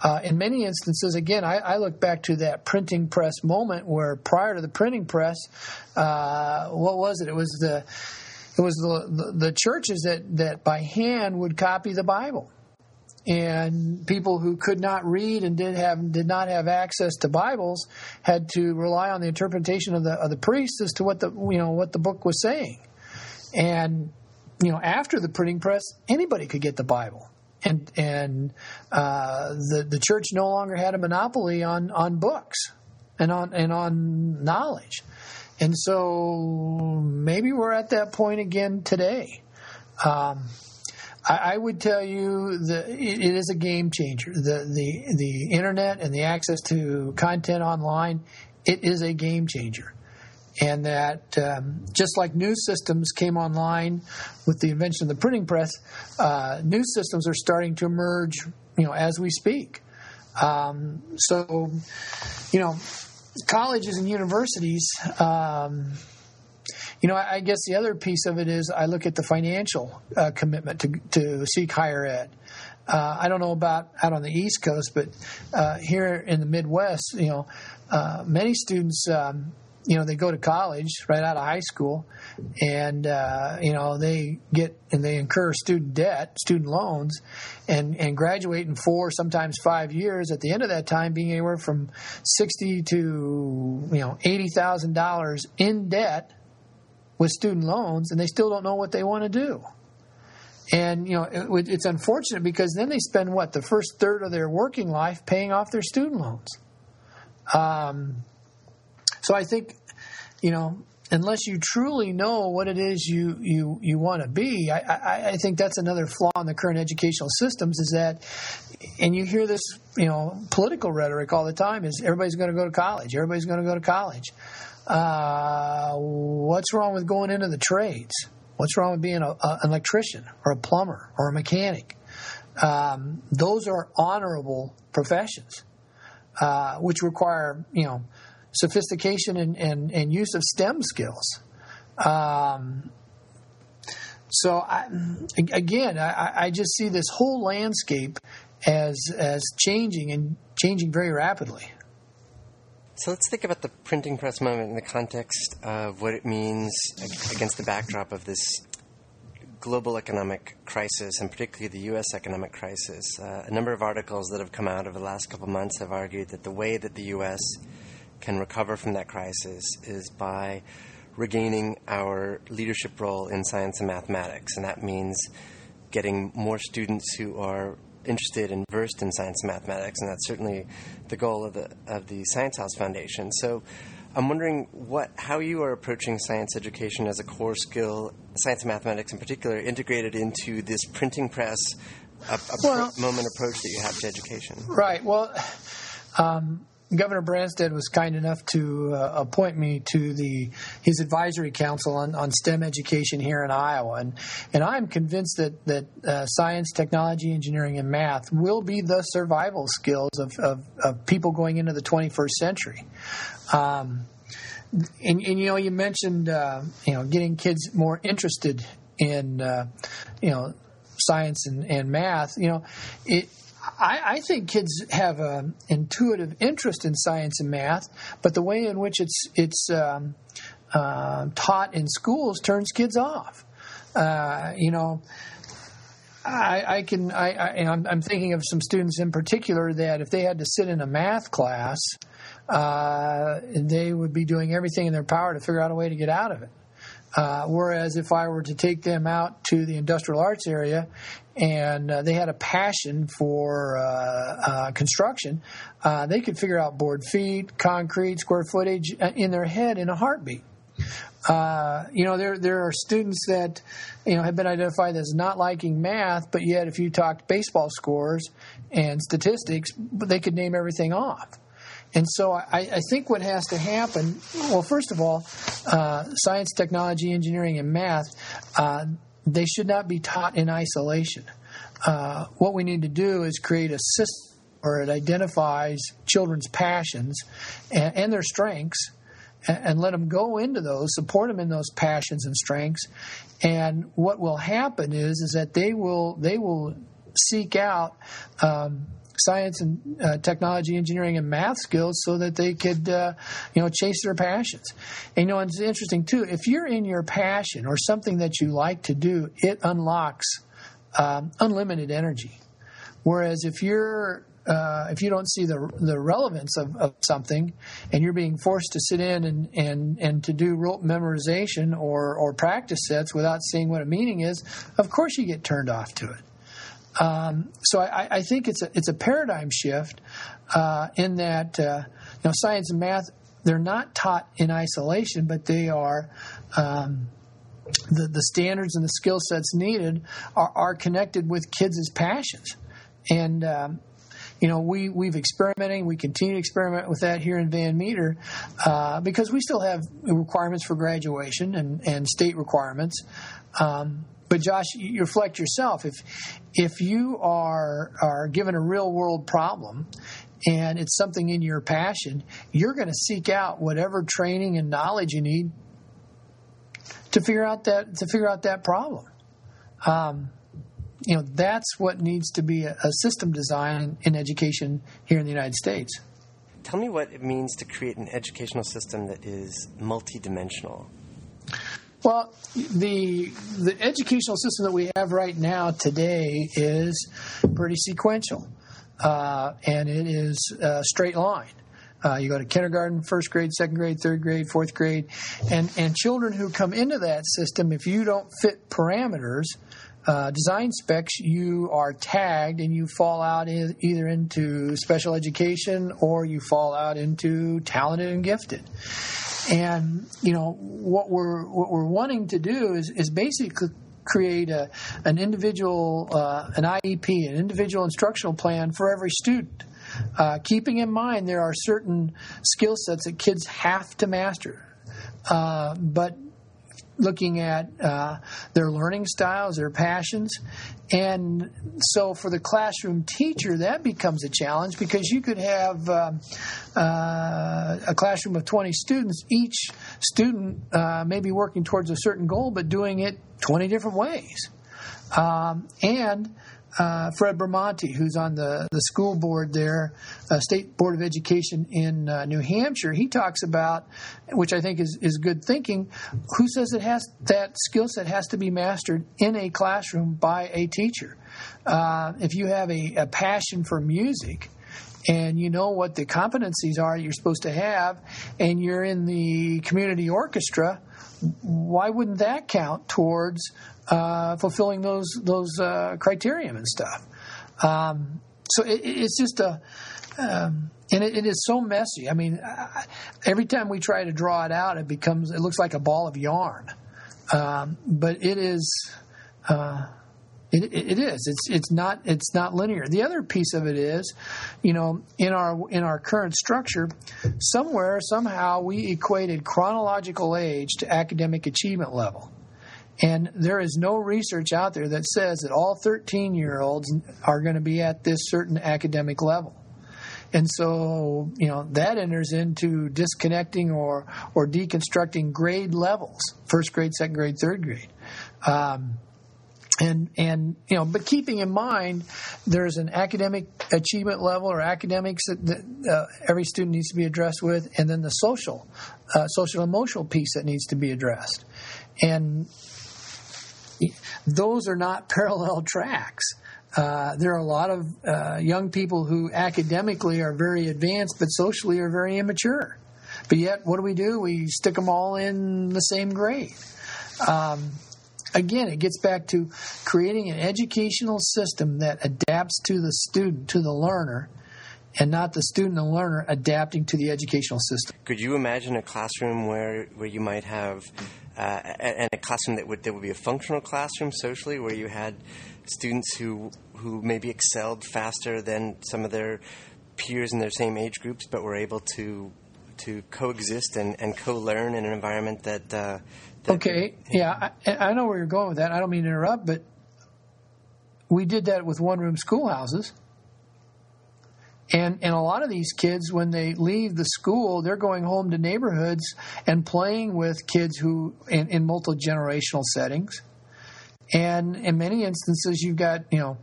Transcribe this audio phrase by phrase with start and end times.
[0.03, 4.17] Uh, in many instances, again, I, I, look back to that printing press moment where
[4.17, 5.37] prior to the printing press,
[5.97, 7.29] uh, what was it?
[7.29, 7.85] It was the
[8.59, 12.51] it was the, the, the churches that that by hand would copy the Bible
[13.27, 17.87] and people who could not read and did have did not have access to Bibles
[18.23, 21.31] had to rely on the interpretation of the of the priests as to what the
[21.31, 22.81] you know what the book was saying.
[23.55, 24.13] And
[24.63, 27.29] you know, after the printing press, anybody could get the Bible,
[27.65, 28.53] and and
[28.91, 32.73] uh, the the church no longer had a monopoly on on books
[33.19, 35.03] and on and on knowledge.
[35.61, 39.43] And so maybe we're at that point again today.
[40.05, 40.49] Um,
[41.29, 44.33] I, I would tell you that it, it is a game changer.
[44.33, 48.21] The, the, the internet and the access to content online,
[48.65, 49.95] it is a game changer.
[50.61, 54.03] And that um, just like news systems came online
[54.47, 55.71] with the invention of the printing press,
[56.19, 58.37] uh, news systems are starting to emerge,
[58.77, 59.81] you know, as we speak.
[60.41, 61.71] Um, so,
[62.53, 62.77] you know,
[63.47, 65.93] colleges and universities, um,
[67.03, 70.01] you know, I guess the other piece of it is I look at the financial
[70.17, 72.31] uh, commitment to, to seek higher ed.
[72.87, 75.09] Uh, I don't know about out on the East Coast, but
[75.53, 77.47] uh, here in the Midwest, you know,
[77.91, 79.53] uh, many students, um,
[79.85, 82.07] you know, they go to college right out of high school,
[82.61, 87.21] and uh, you know they get and they incur student debt, student loans,
[87.67, 90.31] and and graduate in four, sometimes five years.
[90.31, 91.91] At the end of that time, being anywhere from
[92.23, 96.33] sixty to you know eighty thousand dollars in debt
[97.23, 99.63] with student loans and they still don't know what they want to do.
[100.73, 104.33] And you know it, it's unfortunate because then they spend what the first third of
[104.33, 106.49] their working life paying off their student loans.
[107.55, 108.17] Um,
[109.23, 109.77] so I think
[110.43, 114.71] you know unless you truly know what it is you you you want to be,
[114.73, 118.25] I, I, I think that's another flaw in the current educational systems is that,
[118.99, 119.63] and you hear this
[119.97, 123.45] you know political rhetoric all the time is everybody's going to go to college, everybody's
[123.45, 124.33] going to go to college.
[124.87, 128.15] Uh, what's wrong with going into the trades?
[128.57, 131.97] What's wrong with being a, a, an electrician or a plumber or a mechanic?
[132.61, 135.65] Um, those are honorable professions,
[136.41, 138.05] uh, which require you know
[138.53, 141.41] sophistication and, and, and use of STEM skills.
[142.05, 142.91] Um,
[144.29, 144.89] so I,
[145.53, 148.19] again, I, I just see this whole landscape
[148.67, 151.71] as as changing and changing very rapidly.
[152.95, 156.71] So let's think about the printing press moment in the context of what it means
[157.35, 158.39] against the backdrop of this
[159.61, 162.13] global economic crisis, and particularly the U.S.
[162.15, 163.19] economic crisis.
[163.19, 165.79] Uh, a number of articles that have come out over the last couple of months
[165.79, 167.41] have argued that the way that the U.S.
[168.21, 170.63] can recover from that crisis is by
[171.17, 175.17] regaining our leadership role in science and mathematics, and that means
[175.93, 180.67] getting more students who are interested and versed in science and mathematics, and that's certainly
[181.09, 183.31] the goal of the of the Science House Foundation.
[183.33, 183.63] So,
[184.15, 188.69] I'm wondering what how you are approaching science education as a core skill, science and
[188.69, 191.59] mathematics in particular, integrated into this printing press
[192.31, 194.57] a, a well, moment approach that you have to education.
[194.67, 195.03] Right.
[195.03, 195.33] Well.
[196.19, 200.51] Um, Governor Branstad was kind enough to uh, appoint me to the
[200.83, 204.15] his advisory council on, on STEM education here in Iowa, and
[204.53, 209.67] and I'm convinced that that uh, science, technology, engineering, and math will be the survival
[209.69, 212.85] skills of, of, of people going into the 21st century.
[213.53, 214.07] Um,
[214.73, 218.65] and, and, you know, you mentioned uh, you know getting kids more interested
[218.99, 219.67] in uh,
[220.21, 220.55] you know
[220.99, 222.35] science and, and math.
[222.37, 222.65] You know,
[223.05, 223.29] it
[223.83, 227.89] I, I, think kids have an intuitive interest in science and math,
[228.23, 230.15] but the way in which it's it's um,
[230.73, 233.45] uh, taught in schools turns kids off.
[233.97, 235.03] Uh, you know,
[236.25, 237.11] I, I can.
[237.11, 240.47] I, I am I'm thinking of some students in particular that if they had to
[240.47, 241.81] sit in a math class,
[242.49, 245.97] uh, they would be doing everything in their power to figure out a way to
[245.97, 246.51] get out of it.
[247.15, 250.89] Uh, whereas if I were to take them out to the industrial arts area
[251.37, 255.43] and uh, they had a passion for uh, uh construction,
[255.85, 259.95] uh, they could figure out board feet, concrete, square footage in their head in a
[259.95, 260.43] heartbeat.
[261.93, 263.61] you know, there there are students that
[264.07, 267.69] you know have been identified as not liking math, but yet if you talked baseball
[267.71, 268.29] scores
[268.71, 271.39] and statistics, they could name everything off.
[271.95, 275.27] And so I, I, think what has to happen, well, first of all,
[275.67, 278.07] uh, science, technology, engineering, and math,
[278.57, 278.87] uh,
[279.27, 281.25] they should not be taught in isolation.
[281.87, 287.21] Uh, what we need to do is create a system where it identifies children's passions
[287.73, 288.93] and, and their strengths
[289.47, 292.87] and, and, let them go into those, support them in those passions and strengths.
[293.43, 296.77] And what will happen is, is that they will, they will
[297.29, 297.97] seek out,
[298.41, 298.87] um,
[299.25, 303.13] science and uh, technology, engineering, and math skills so that they could, uh,
[303.55, 304.73] you know, chase their passions.
[305.17, 306.25] And, you know, it's interesting too.
[306.25, 310.27] If you're in your passion or something that you like to do, it unlocks
[310.99, 312.39] um, unlimited energy.
[313.03, 317.53] Whereas if you're uh, if you don't see the the relevance of, of, something,
[317.93, 322.17] and you're being forced to sit in and, and, and to do rote memorization or,
[322.17, 324.43] or practice sets without seeing what a meaning is,
[324.79, 326.21] of course you get turned off to it.
[327.01, 330.01] Um, so I, I, think it's a it's a paradigm shift
[330.55, 333.11] uh, in that uh, you know science and math
[333.45, 336.11] they're not taught in isolation, but they are.
[336.57, 337.09] Um,
[337.91, 340.03] the, the standards and the skill sets needed
[340.37, 342.57] are, are connected with kids' passions.
[343.09, 343.81] And um,
[344.41, 345.87] you know, we we've experimenting.
[345.87, 348.17] We continue to experiment with that here in Van Meter
[348.67, 353.05] uh, because we still have requirements for graduation and, and state requirements.
[353.61, 355.85] Um, but Josh, you reflect yourself.
[355.85, 355.93] If
[356.55, 359.87] if you are are given a real world problem
[360.47, 365.13] and it's something in your passion, you're going to seek out whatever training and knowledge
[365.13, 365.51] you need
[367.11, 369.05] to figure out that to figure out that problem.
[369.85, 370.31] Um,
[371.05, 375.27] you know, that's what needs to be a, a system design in education here in
[375.27, 376.01] the United States.
[376.63, 380.87] Tell me what it means to create an educational system that is multidimensional.
[382.05, 383.27] Well, the
[383.59, 387.09] the educational system that we have right now today is
[387.55, 388.49] pretty sequential,
[388.99, 391.53] uh, and it is a straight line.
[392.05, 395.07] Uh, you go to kindergarten, first grade, second grade, third grade, fourth grade,
[395.49, 399.45] and and children who come into that system, if you don't fit parameters,
[400.05, 405.93] uh, design specs, you are tagged and you fall out in, either into special education
[406.01, 408.69] or you fall out into talented and gifted.
[409.51, 413.69] And you know what we're what we're wanting to do is is basically
[414.05, 414.71] create a,
[415.05, 419.65] an individual uh, an IEP, an individual instructional plan for every student.
[420.19, 424.65] Uh, keeping in mind there are certain skill sets that kids have to master,
[425.29, 426.17] uh, but
[427.03, 428.19] looking at uh,
[428.55, 430.39] their learning styles, their passions.
[430.91, 436.21] And so for the classroom teacher, that becomes a challenge because you could have um,
[436.77, 442.27] uh, a classroom of 20 students, each student uh, may be working towards a certain
[442.27, 444.49] goal, but doing it 20 different ways.
[445.17, 446.35] Um, and
[446.79, 449.93] uh, Fred Bramante, who's on the, the school board there,
[450.31, 453.87] uh, State Board of Education in uh, New Hampshire, he talks about,
[454.31, 455.91] which I think is, is good thinking,
[456.37, 460.51] who says it has that skill set has to be mastered in a classroom by
[460.53, 461.17] a teacher.
[461.67, 464.49] Uh, if you have a, a passion for music,
[465.09, 467.99] and you know what the competencies are you're supposed to have,
[468.39, 470.81] and you're in the community orchestra,
[471.41, 473.53] why wouldn't that count towards
[473.89, 477.07] uh, fulfilling those those uh, criterion and stuff.
[477.63, 479.61] Um, so it, it's just a,
[480.19, 482.09] um, and it, it is so messy.
[482.11, 482.41] I mean,
[483.25, 486.07] every time we try to draw it out, it becomes it looks like a ball
[486.07, 486.67] of yarn.
[487.33, 488.91] Um, but it is.
[489.49, 489.87] Uh,
[490.53, 491.27] it, it is.
[491.27, 492.87] It's it's not it's not linear.
[492.87, 494.15] The other piece of it is,
[494.63, 496.91] you know, in our in our current structure,
[497.39, 502.31] somewhere somehow we equated chronological age to academic achievement level.
[503.03, 506.91] And there is no research out there that says that all 13 year olds
[507.25, 509.57] are going to be at this certain academic level.
[510.33, 516.95] And so, you know, that enters into disconnecting or, or deconstructing grade levels first grade,
[516.95, 517.89] second grade, third grade.
[518.47, 518.99] Um,
[519.81, 522.05] and and you know, but keeping in mind
[522.47, 527.43] there's an academic achievement level or academics that, uh, every student needs to be addressed
[527.43, 528.69] with, and then the social,
[529.15, 531.47] uh, social emotional piece that needs to be addressed,
[532.03, 532.47] and
[534.27, 536.25] those are not parallel tracks.
[536.77, 541.27] Uh, there are a lot of uh, young people who academically are very advanced, but
[541.27, 542.79] socially are very immature.
[543.29, 544.21] But yet, what do we do?
[544.21, 546.55] We stick them all in the same grade.
[547.29, 547.73] Um,
[548.35, 549.51] again, it gets back to
[549.85, 554.29] creating an educational system that adapts to the student, to the learner,
[554.99, 557.97] and not the student and learner adapting to the educational system.
[558.05, 560.85] Could you imagine a classroom where, where you might have
[561.37, 564.87] uh, and a classroom that would that would be a functional classroom socially, where you
[564.87, 565.15] had
[565.65, 569.41] students who who maybe excelled faster than some of their
[569.97, 572.31] peers in their same age groups, but were able to
[572.79, 575.73] to coexist and, and co-learn in an environment that.
[575.73, 575.99] Uh,
[576.45, 578.73] that okay, yeah, I, I know where you're going with that.
[578.73, 579.63] I don't mean to interrupt, but
[581.09, 582.93] we did that with one-room schoolhouses.
[584.73, 588.31] And and a lot of these kids, when they leave the school, they're going home
[588.31, 589.15] to neighborhoods
[589.47, 593.21] and playing with kids who in, in multi generational settings.
[594.15, 596.39] And in many instances, you've got you know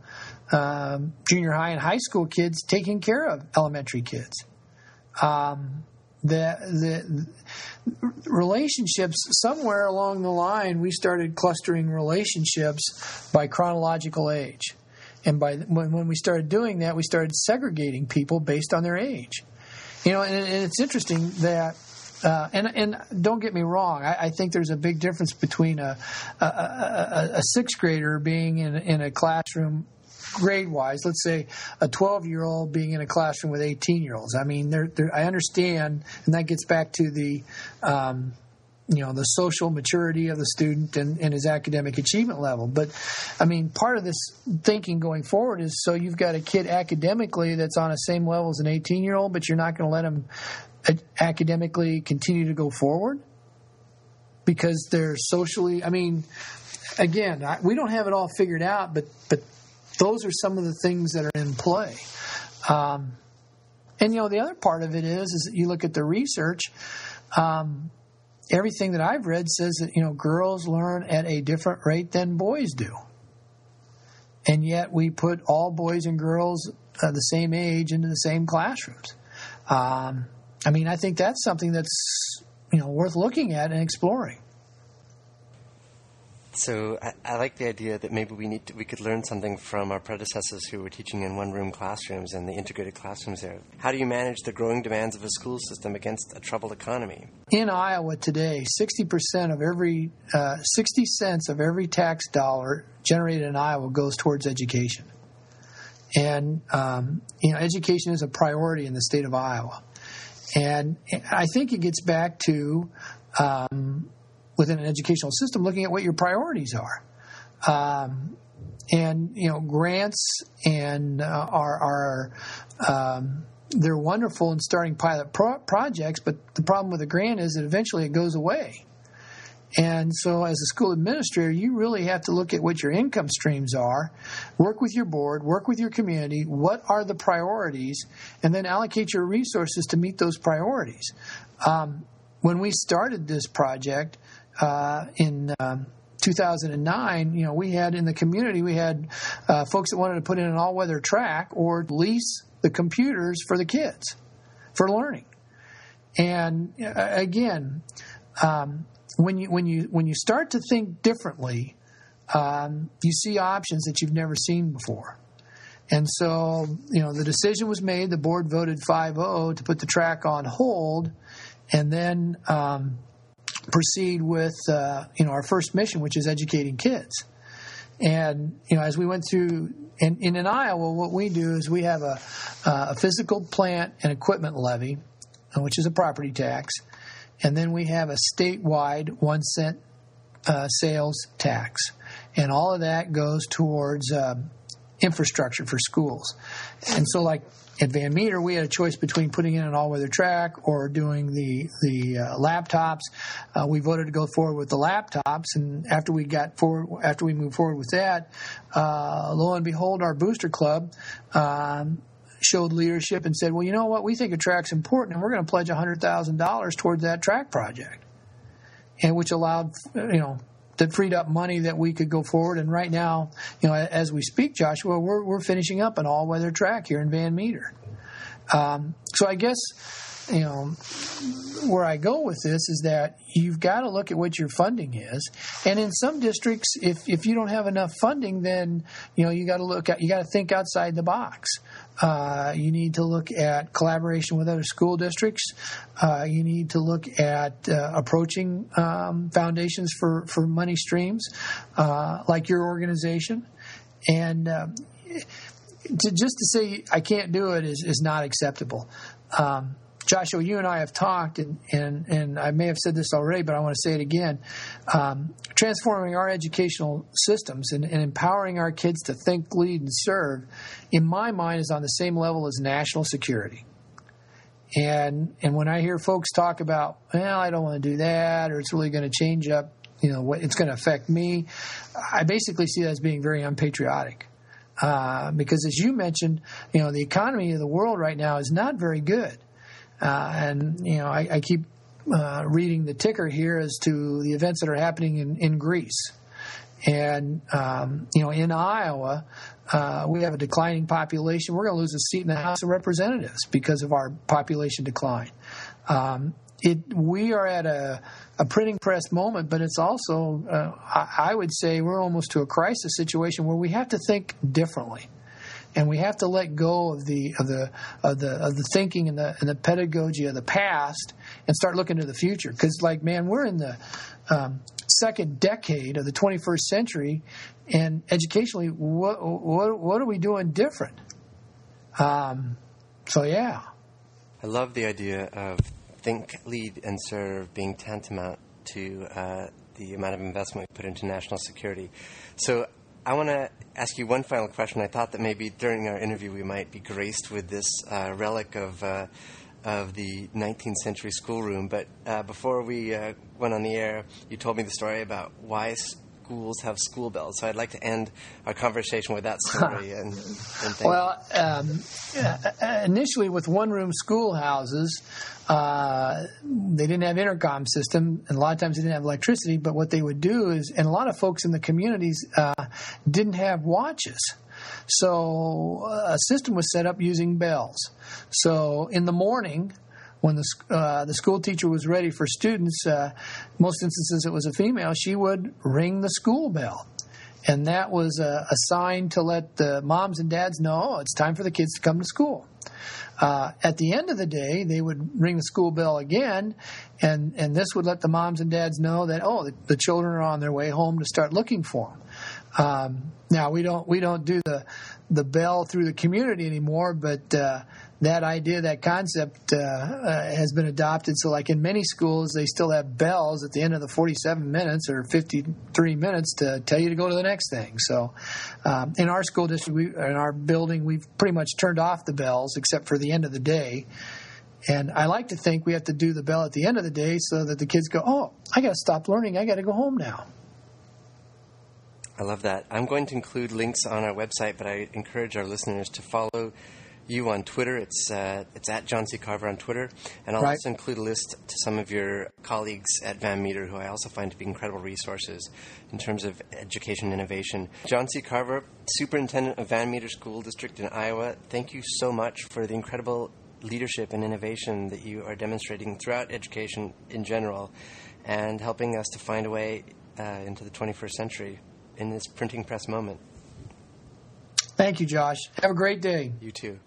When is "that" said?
16.80-16.96, 21.40-21.76, 36.34-36.46, 61.12-61.26, 68.92-69.00, 69.80-69.94, 87.96-88.10, 127.54-127.64, 149.90-149.98, 163.84-164.00, 192.80-193.12, 207.92-208.32, 217.02-217.20, 220.80-220.92, 221.60-221.78, 232.84-233.16, 277.98-278.50, 282.82-282.90, 294.60-294.68, 345.12-345.22, 359.24-359.40, 387.66-387.90, 399.06-399.20, 408.00-408.24, 408.62-408.80, 427.44-427.58, 432.42-432.66, 454.88-455.04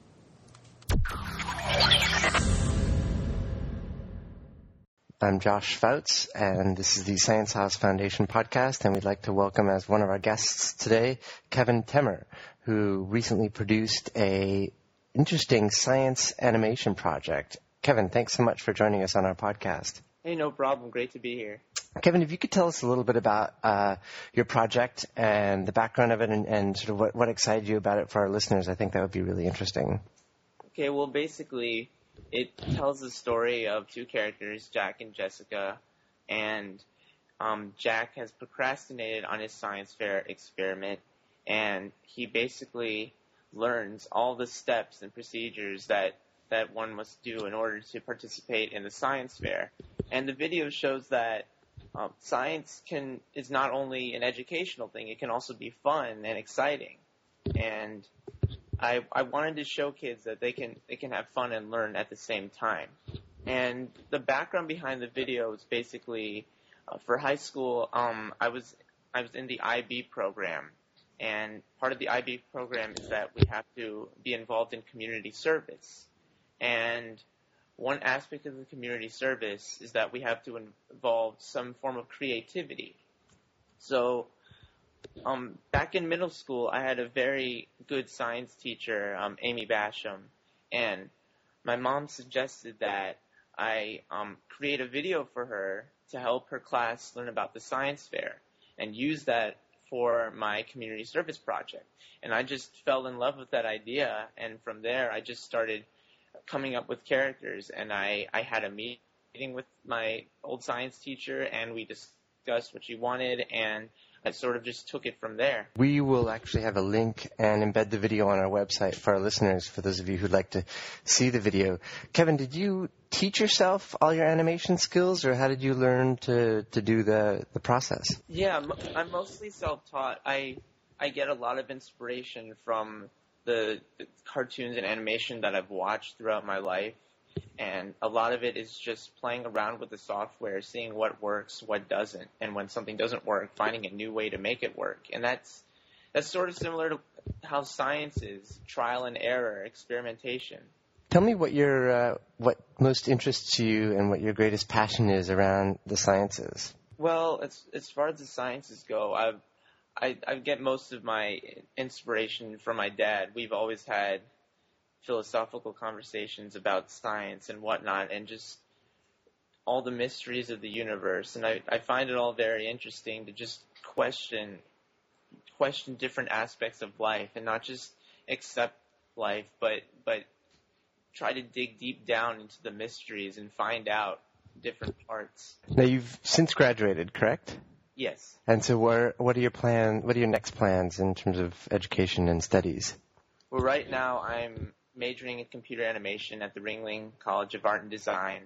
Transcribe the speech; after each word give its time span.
I'm 5.21 5.39
Josh 5.39 5.75
Fouts, 5.75 6.27
and 6.35 6.75
this 6.75 6.97
is 6.97 7.05
the 7.05 7.15
Science 7.15 7.53
House 7.53 7.77
Foundation 7.77 8.27
podcast, 8.27 8.83
and 8.83 8.93
we'd 8.93 9.05
like 9.05 9.21
to 9.21 9.31
welcome 9.31 9.69
as 9.69 9.87
one 9.87 10.01
of 10.01 10.09
our 10.09 10.19
guests 10.19 10.73
today, 10.73 11.19
Kevin 11.49 11.83
Temmer, 11.83 12.25
who 12.61 13.03
recently 13.03 13.47
produced 13.47 14.09
a 14.17 14.73
interesting 15.13 15.69
science 15.69 16.33
animation 16.41 16.95
project. 16.95 17.55
Kevin, 17.81 18.09
thanks 18.09 18.33
so 18.33 18.43
much 18.43 18.61
for 18.61 18.73
joining 18.73 19.03
us 19.03 19.15
on 19.15 19.25
our 19.25 19.35
podcast. 19.35 20.01
Hey, 20.23 20.35
no 20.35 20.51
problem. 20.51 20.89
Great 20.89 21.13
to 21.13 21.19
be 21.19 21.35
here. 21.35 21.61
Kevin, 22.01 22.21
if 22.21 22.31
you 22.31 22.37
could 22.37 22.51
tell 22.51 22.67
us 22.67 22.81
a 22.81 22.87
little 22.87 23.03
bit 23.03 23.15
about 23.17 23.53
uh, 23.63 23.97
your 24.33 24.45
project 24.45 25.05
and 25.15 25.65
the 25.65 25.71
background 25.71 26.11
of 26.11 26.21
it 26.21 26.29
and, 26.29 26.47
and 26.47 26.77
sort 26.77 26.89
of 26.89 26.99
what, 26.99 27.15
what 27.15 27.29
excited 27.29 27.67
you 27.67 27.77
about 27.77 27.99
it 27.99 28.09
for 28.09 28.21
our 28.21 28.29
listeners, 28.29 28.67
I 28.67 28.75
think 28.75 28.93
that 28.93 29.01
would 29.01 29.11
be 29.11 29.21
really 29.21 29.45
interesting. 29.45 30.01
Okay, 30.73 30.89
well, 30.89 31.05
basically, 31.05 31.91
it 32.31 32.51
tells 32.71 32.99
the 32.99 33.11
story 33.11 33.67
of 33.67 33.87
two 33.87 34.05
characters, 34.05 34.69
Jack 34.73 35.01
and 35.01 35.13
Jessica, 35.13 35.77
and 36.27 36.83
um, 37.39 37.73
Jack 37.77 38.15
has 38.15 38.31
procrastinated 38.31 39.23
on 39.23 39.39
his 39.39 39.51
science 39.51 39.93
fair 39.93 40.23
experiment, 40.27 40.99
and 41.45 41.91
he 42.01 42.25
basically 42.25 43.13
learns 43.53 44.07
all 44.11 44.33
the 44.33 44.47
steps 44.47 45.03
and 45.03 45.13
procedures 45.13 45.85
that 45.87 46.15
that 46.49 46.73
one 46.73 46.93
must 46.93 47.21
do 47.21 47.45
in 47.45 47.53
order 47.53 47.79
to 47.79 47.99
participate 47.99 48.71
in 48.71 48.81
the 48.81 48.89
science 48.89 49.37
fair. 49.37 49.71
And 50.11 50.27
the 50.27 50.33
video 50.33 50.71
shows 50.71 51.07
that 51.09 51.45
um, 51.93 52.09
science 52.19 52.81
can 52.87 53.19
is 53.35 53.51
not 53.51 53.69
only 53.69 54.15
an 54.15 54.23
educational 54.23 54.87
thing; 54.87 55.07
it 55.09 55.19
can 55.19 55.29
also 55.29 55.53
be 55.53 55.69
fun 55.83 56.25
and 56.25 56.35
exciting. 56.35 56.97
And 57.55 58.07
I, 58.83 58.99
I 59.13 59.21
wanted 59.21 59.55
to 59.55 59.63
show 59.63 59.93
kids 59.93 60.25
that 60.25 60.41
they 60.41 60.51
can 60.51 60.75
they 60.89 60.97
can 60.97 61.11
have 61.11 61.25
fun 61.33 61.53
and 61.53 61.71
learn 61.71 61.95
at 61.95 62.09
the 62.09 62.17
same 62.17 62.49
time. 62.49 62.89
And 63.47 63.89
the 64.09 64.19
background 64.19 64.67
behind 64.67 65.01
the 65.01 65.07
video 65.07 65.53
is 65.53 65.65
basically 65.69 66.45
uh, 66.89 66.97
for 67.05 67.17
high 67.17 67.37
school. 67.37 67.87
Um, 67.93 68.33
I 68.41 68.49
was 68.49 68.75
I 69.13 69.21
was 69.21 69.31
in 69.33 69.47
the 69.47 69.61
IB 69.61 70.09
program, 70.11 70.65
and 71.17 71.61
part 71.79 71.93
of 71.93 71.99
the 71.99 72.09
IB 72.09 72.43
program 72.51 72.95
is 72.97 73.07
that 73.07 73.33
we 73.33 73.45
have 73.45 73.63
to 73.77 74.09
be 74.21 74.33
involved 74.33 74.73
in 74.73 74.81
community 74.91 75.31
service. 75.31 76.05
And 76.59 77.23
one 77.77 77.99
aspect 77.99 78.45
of 78.47 78.57
the 78.57 78.65
community 78.65 79.07
service 79.07 79.79
is 79.81 79.93
that 79.93 80.11
we 80.11 80.21
have 80.21 80.43
to 80.43 80.59
involve 80.91 81.35
some 81.39 81.73
form 81.81 81.95
of 81.95 82.09
creativity. 82.09 82.97
So 83.79 84.27
um, 85.25 85.57
back 85.71 85.95
in 85.95 86.09
middle 86.09 86.29
school, 86.29 86.69
I 86.71 86.81
had 86.81 86.99
a 86.99 87.07
very 87.07 87.67
good 87.87 88.09
science 88.09 88.53
teacher, 88.55 89.15
um, 89.15 89.37
Amy 89.41 89.65
Basham, 89.65 90.19
and 90.71 91.09
my 91.63 91.75
mom 91.75 92.07
suggested 92.07 92.75
that 92.79 93.17
I 93.57 94.01
um, 94.11 94.37
create 94.49 94.81
a 94.81 94.87
video 94.87 95.27
for 95.33 95.45
her 95.45 95.85
to 96.11 96.19
help 96.19 96.49
her 96.49 96.59
class 96.59 97.15
learn 97.15 97.29
about 97.29 97.53
the 97.53 97.59
science 97.59 98.07
fair 98.07 98.35
and 98.77 98.95
use 98.95 99.23
that 99.25 99.57
for 99.89 100.31
my 100.35 100.63
community 100.63 101.03
service 101.03 101.37
project. 101.37 101.85
And 102.23 102.33
I 102.33 102.43
just 102.43 102.83
fell 102.83 103.07
in 103.07 103.17
love 103.17 103.37
with 103.37 103.51
that 103.51 103.65
idea, 103.65 104.27
and 104.37 104.61
from 104.63 104.81
there, 104.81 105.11
I 105.11 105.21
just 105.21 105.43
started 105.43 105.85
coming 106.45 106.75
up 106.75 106.89
with 106.89 107.05
characters, 107.05 107.69
and 107.69 107.93
I, 107.93 108.27
I 108.33 108.41
had 108.41 108.63
a 108.63 108.71
meeting 108.71 109.53
with 109.53 109.65
my 109.85 110.25
old 110.43 110.63
science 110.63 110.97
teacher, 110.97 111.43
and 111.43 111.73
we 111.73 111.85
discussed 111.85 112.73
what 112.73 112.83
she 112.83 112.95
wanted, 112.95 113.45
and 113.51 113.89
I 114.25 114.31
sort 114.31 114.55
of 114.55 114.63
just 114.63 114.87
took 114.87 115.05
it 115.05 115.19
from 115.19 115.35
there. 115.37 115.67
We 115.75 115.99
will 115.99 116.29
actually 116.29 116.63
have 116.63 116.77
a 116.77 116.81
link 116.81 117.29
and 117.37 117.61
embed 117.61 117.89
the 117.89 117.97
video 117.97 118.29
on 118.29 118.39
our 118.39 118.49
website 118.49 118.95
for 118.95 119.13
our 119.15 119.19
listeners, 119.19 119.67
for 119.67 119.81
those 119.81 119.99
of 119.99 120.07
you 120.07 120.17
who'd 120.17 120.31
like 120.31 120.51
to 120.51 120.63
see 121.03 121.29
the 121.29 121.41
video. 121.41 121.79
Kevin, 122.13 122.37
did 122.37 122.55
you 122.55 122.89
teach 123.09 123.39
yourself 123.39 123.95
all 124.01 124.13
your 124.13 124.25
animation 124.25 124.77
skills, 124.77 125.25
or 125.25 125.35
how 125.35 125.49
did 125.49 125.61
you 125.61 125.73
learn 125.73 126.17
to, 126.17 126.63
to 126.71 126.81
do 126.81 127.03
the, 127.03 127.45
the 127.53 127.59
process? 127.59 128.21
Yeah, 128.27 128.61
I'm, 128.95 129.11
mostly 129.11 129.49
self-taught. 129.49 130.21
I 130.25 130.57
I 130.99 131.09
get 131.09 131.27
a 131.27 131.33
lot 131.33 131.59
of 131.59 131.69
inspiration 131.69 132.53
from 132.63 133.09
the, 133.45 133.81
the 133.99 134.07
cartoons 134.25 134.77
and 134.77 134.85
animation 134.85 135.41
that 135.41 135.53
I've 135.53 135.69
watched 135.69 136.17
throughout 136.17 136.45
my 136.45 136.59
life, 136.59 136.93
and 137.57 137.93
a 138.01 138.07
lot 138.07 138.33
of 138.33 138.43
it 138.43 138.57
is 138.57 138.77
just 138.77 139.15
playing 139.17 139.45
around 139.45 139.79
with 139.79 139.89
the 139.89 139.97
software, 139.97 140.61
seeing 140.61 140.95
what 140.95 141.21
works, 141.21 141.61
what 141.61 141.87
doesn't, 141.87 142.27
and 142.41 142.55
when 142.55 142.69
something 142.69 142.97
doesn't 142.97 143.25
work, 143.25 143.55
finding 143.55 143.85
a 143.85 143.89
new 143.89 144.11
way 144.11 144.29
to 144.29 144.37
make 144.37 144.63
it 144.63 144.77
work. 144.77 145.07
And 145.11 145.23
that's 145.23 145.63
that's 146.13 146.27
sort 146.27 146.49
of 146.49 146.55
similar 146.55 146.89
to 146.89 146.99
how 147.43 147.63
science 147.63 148.21
is: 148.21 148.59
trial 148.67 149.05
and 149.05 149.17
error, 149.19 149.63
experimentation. 149.63 150.59
Tell 151.09 151.21
me 151.21 151.35
what 151.35 151.53
your 151.53 151.91
uh, 151.91 152.17
what 152.37 152.57
most 152.79 153.07
interests 153.07 153.59
you 153.59 153.97
and 153.97 154.09
what 154.09 154.21
your 154.21 154.33
greatest 154.33 154.67
passion 154.67 155.09
is 155.09 155.29
around 155.29 155.79
the 155.85 155.97
sciences. 155.97 156.73
Well, 156.97 157.39
as 157.43 157.61
as 157.73 157.89
far 157.89 158.09
as 158.09 158.19
the 158.19 158.25
sciences 158.25 158.83
go, 158.87 159.13
I've 159.13 159.39
I, 159.95 160.17
I 160.27 160.35
get 160.35 160.59
most 160.59 160.91
of 160.91 161.03
my 161.03 161.39
inspiration 161.77 162.57
from 162.57 162.77
my 162.77 162.89
dad. 162.89 163.29
We've 163.35 163.51
always 163.51 163.85
had 163.85 164.21
philosophical 165.03 165.73
conversations 165.73 166.55
about 166.55 166.91
science 166.91 167.49
and 167.49 167.61
whatnot, 167.61 168.11
and 168.11 168.27
just 168.27 168.57
all 169.65 169.81
the 169.81 169.91
mysteries 169.91 170.49
of 170.49 170.61
the 170.61 170.69
universe. 170.69 171.35
And 171.35 171.45
I, 171.45 171.61
I 171.69 171.79
find 171.79 172.09
it 172.09 172.17
all 172.17 172.33
very 172.33 172.67
interesting 172.69 173.25
to 173.25 173.31
just 173.31 173.61
question 173.83 174.59
question 175.57 175.95
different 175.95 176.29
aspects 176.29 176.81
of 176.81 176.99
life 176.99 177.29
and 177.35 177.45
not 177.45 177.63
just 177.63 177.91
accept 178.27 178.75
life, 179.15 179.45
but 179.59 179.81
but 180.05 180.23
try 181.13 181.33
to 181.33 181.41
dig 181.41 181.79
deep 181.79 182.05
down 182.05 182.41
into 182.41 182.61
the 182.63 182.71
mysteries 182.71 183.37
and 183.37 183.51
find 183.53 183.87
out 183.87 184.19
different 184.61 184.95
parts. 185.07 185.55
Now 185.69 185.83
you've 185.83 186.19
since 186.23 186.53
graduated, 186.53 187.13
correct? 187.13 187.57
Yes. 187.95 188.37
And 188.47 188.63
so, 188.63 188.77
where, 188.77 189.13
what 189.17 189.37
are 189.37 189.39
your 189.39 189.51
plan? 189.51 190.01
What 190.01 190.15
are 190.15 190.19
your 190.19 190.27
next 190.27 190.55
plans 190.55 190.99
in 190.99 191.13
terms 191.13 191.37
of 191.37 191.53
education 191.69 192.27
and 192.27 192.43
studies? 192.43 192.95
Well, 193.51 193.61
right 193.61 193.89
now 193.89 194.21
I'm 194.21 194.73
majoring 194.95 195.39
in 195.39 195.45
computer 195.45 195.83
animation 195.83 196.41
at 196.41 196.53
the 196.53 196.59
Ringling 196.59 197.11
College 197.19 197.55
of 197.55 197.65
Art 197.65 197.81
and 197.81 197.91
Design, 197.91 198.43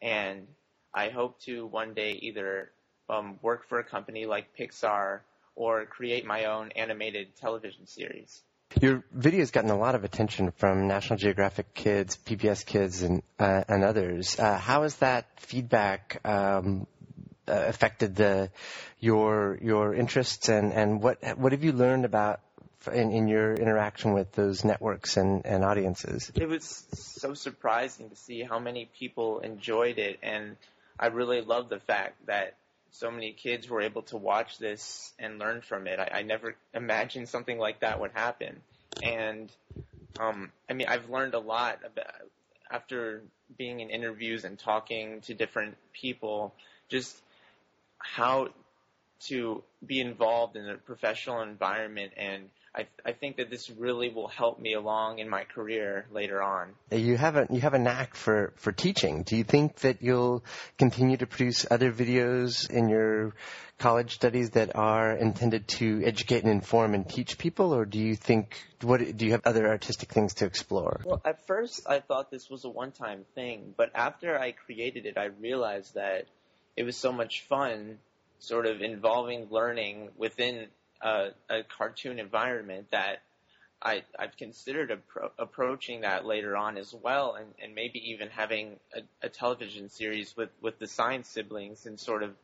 and 0.00 0.46
I 0.94 1.08
hope 1.08 1.40
to 1.42 1.66
one 1.66 1.94
day 1.94 2.12
either 2.12 2.70
um, 3.08 3.38
work 3.42 3.68
for 3.68 3.78
a 3.78 3.84
company 3.84 4.26
like 4.26 4.56
Pixar 4.58 5.20
or 5.54 5.84
create 5.86 6.24
my 6.24 6.46
own 6.46 6.70
animated 6.72 7.36
television 7.36 7.86
series. 7.86 8.42
Your 8.80 9.04
video 9.12 9.40
has 9.40 9.50
gotten 9.50 9.70
a 9.70 9.76
lot 9.76 9.94
of 9.94 10.04
attention 10.04 10.50
from 10.52 10.88
National 10.88 11.18
Geographic 11.18 11.74
Kids, 11.74 12.16
PBS 12.24 12.64
Kids, 12.64 13.02
and 13.02 13.22
uh, 13.38 13.64
and 13.68 13.84
others. 13.84 14.38
Uh, 14.38 14.56
how 14.56 14.84
has 14.84 14.96
that 14.96 15.26
feedback 15.40 16.20
um, 16.24 16.86
uh, 17.46 17.52
affected 17.52 18.16
the 18.16 18.50
your 18.98 19.58
your 19.60 19.94
interests 19.94 20.48
and, 20.48 20.72
and 20.72 21.02
what 21.02 21.18
what 21.36 21.52
have 21.52 21.64
you 21.64 21.72
learned 21.72 22.06
about 22.06 22.40
in, 22.88 23.12
in 23.12 23.28
your 23.28 23.54
interaction 23.54 24.12
with 24.12 24.32
those 24.32 24.64
networks 24.64 25.16
and, 25.16 25.44
and 25.46 25.64
audiences? 25.64 26.30
It 26.34 26.48
was 26.48 26.84
so 26.92 27.34
surprising 27.34 28.10
to 28.10 28.16
see 28.16 28.42
how 28.42 28.58
many 28.58 28.88
people 28.98 29.40
enjoyed 29.40 29.98
it, 29.98 30.18
and 30.22 30.56
I 30.98 31.06
really 31.08 31.40
love 31.40 31.68
the 31.68 31.80
fact 31.80 32.26
that 32.26 32.56
so 32.90 33.10
many 33.10 33.32
kids 33.32 33.68
were 33.68 33.80
able 33.80 34.02
to 34.02 34.16
watch 34.16 34.58
this 34.58 35.12
and 35.18 35.38
learn 35.38 35.62
from 35.62 35.86
it. 35.86 35.98
I, 35.98 36.18
I 36.18 36.22
never 36.22 36.54
imagined 36.74 37.28
something 37.28 37.58
like 37.58 37.80
that 37.80 38.00
would 38.00 38.12
happen, 38.12 38.60
and 39.02 39.50
um, 40.20 40.50
I 40.68 40.74
mean, 40.74 40.88
I've 40.88 41.08
learned 41.08 41.34
a 41.34 41.38
lot 41.38 41.80
about 41.84 42.06
after 42.70 43.22
being 43.58 43.80
in 43.80 43.90
interviews 43.90 44.44
and 44.44 44.58
talking 44.58 45.20
to 45.22 45.34
different 45.34 45.76
people, 45.92 46.54
just 46.88 47.16
how 47.98 48.48
to 49.20 49.62
be 49.84 50.00
involved 50.00 50.56
in 50.56 50.68
a 50.68 50.76
professional 50.76 51.42
environment 51.42 52.12
and 52.16 52.48
I, 52.74 52.86
I 53.04 53.12
think 53.12 53.36
that 53.36 53.50
this 53.50 53.68
really 53.68 54.08
will 54.08 54.28
help 54.28 54.58
me 54.58 54.72
along 54.72 55.18
in 55.18 55.28
my 55.28 55.44
career 55.44 56.06
later 56.10 56.42
on. 56.42 56.70
You 56.90 57.18
have 57.18 57.36
a 57.36 57.46
you 57.50 57.60
have 57.60 57.74
a 57.74 57.78
knack 57.78 58.14
for 58.14 58.54
for 58.56 58.72
teaching. 58.72 59.24
Do 59.24 59.36
you 59.36 59.44
think 59.44 59.76
that 59.80 60.00
you'll 60.00 60.42
continue 60.78 61.18
to 61.18 61.26
produce 61.26 61.66
other 61.70 61.92
videos 61.92 62.70
in 62.70 62.88
your 62.88 63.34
college 63.78 64.14
studies 64.14 64.50
that 64.50 64.74
are 64.74 65.12
intended 65.12 65.66
to 65.66 66.02
educate 66.04 66.44
and 66.44 66.52
inform 66.52 66.94
and 66.94 67.06
teach 67.06 67.36
people, 67.36 67.74
or 67.74 67.84
do 67.84 67.98
you 67.98 68.16
think 68.16 68.56
what 68.80 69.16
do 69.18 69.26
you 69.26 69.32
have 69.32 69.42
other 69.44 69.68
artistic 69.68 70.10
things 70.10 70.34
to 70.34 70.46
explore? 70.46 71.02
Well, 71.04 71.20
at 71.26 71.46
first 71.46 71.86
I 71.86 72.00
thought 72.00 72.30
this 72.30 72.48
was 72.48 72.64
a 72.64 72.70
one-time 72.70 73.26
thing, 73.34 73.74
but 73.76 73.90
after 73.94 74.38
I 74.38 74.52
created 74.52 75.04
it, 75.04 75.18
I 75.18 75.26
realized 75.26 75.94
that 75.94 76.26
it 76.74 76.84
was 76.84 76.96
so 76.96 77.12
much 77.12 77.42
fun, 77.42 77.98
sort 78.38 78.64
of 78.64 78.80
involving 78.80 79.48
learning 79.50 80.08
within 80.16 80.68
a, 81.02 81.28
a 81.50 81.62
cartoon 81.64 82.18
environment 82.18 82.86
that 82.90 83.22
I, 83.82 84.02
I've 84.18 84.36
considered 84.36 84.90
appro- 84.90 85.30
approaching 85.38 86.02
that 86.02 86.24
later 86.24 86.56
on 86.56 86.78
as 86.78 86.94
well, 86.94 87.34
and, 87.34 87.48
and 87.62 87.74
maybe 87.74 88.10
even 88.10 88.28
having 88.28 88.76
a, 88.94 89.26
a 89.26 89.28
television 89.28 89.88
series 89.88 90.36
with, 90.36 90.50
with 90.60 90.78
the 90.78 90.86
science 90.86 91.28
siblings 91.28 91.86
and 91.86 91.98
sort 91.98 92.22
of 92.22 92.34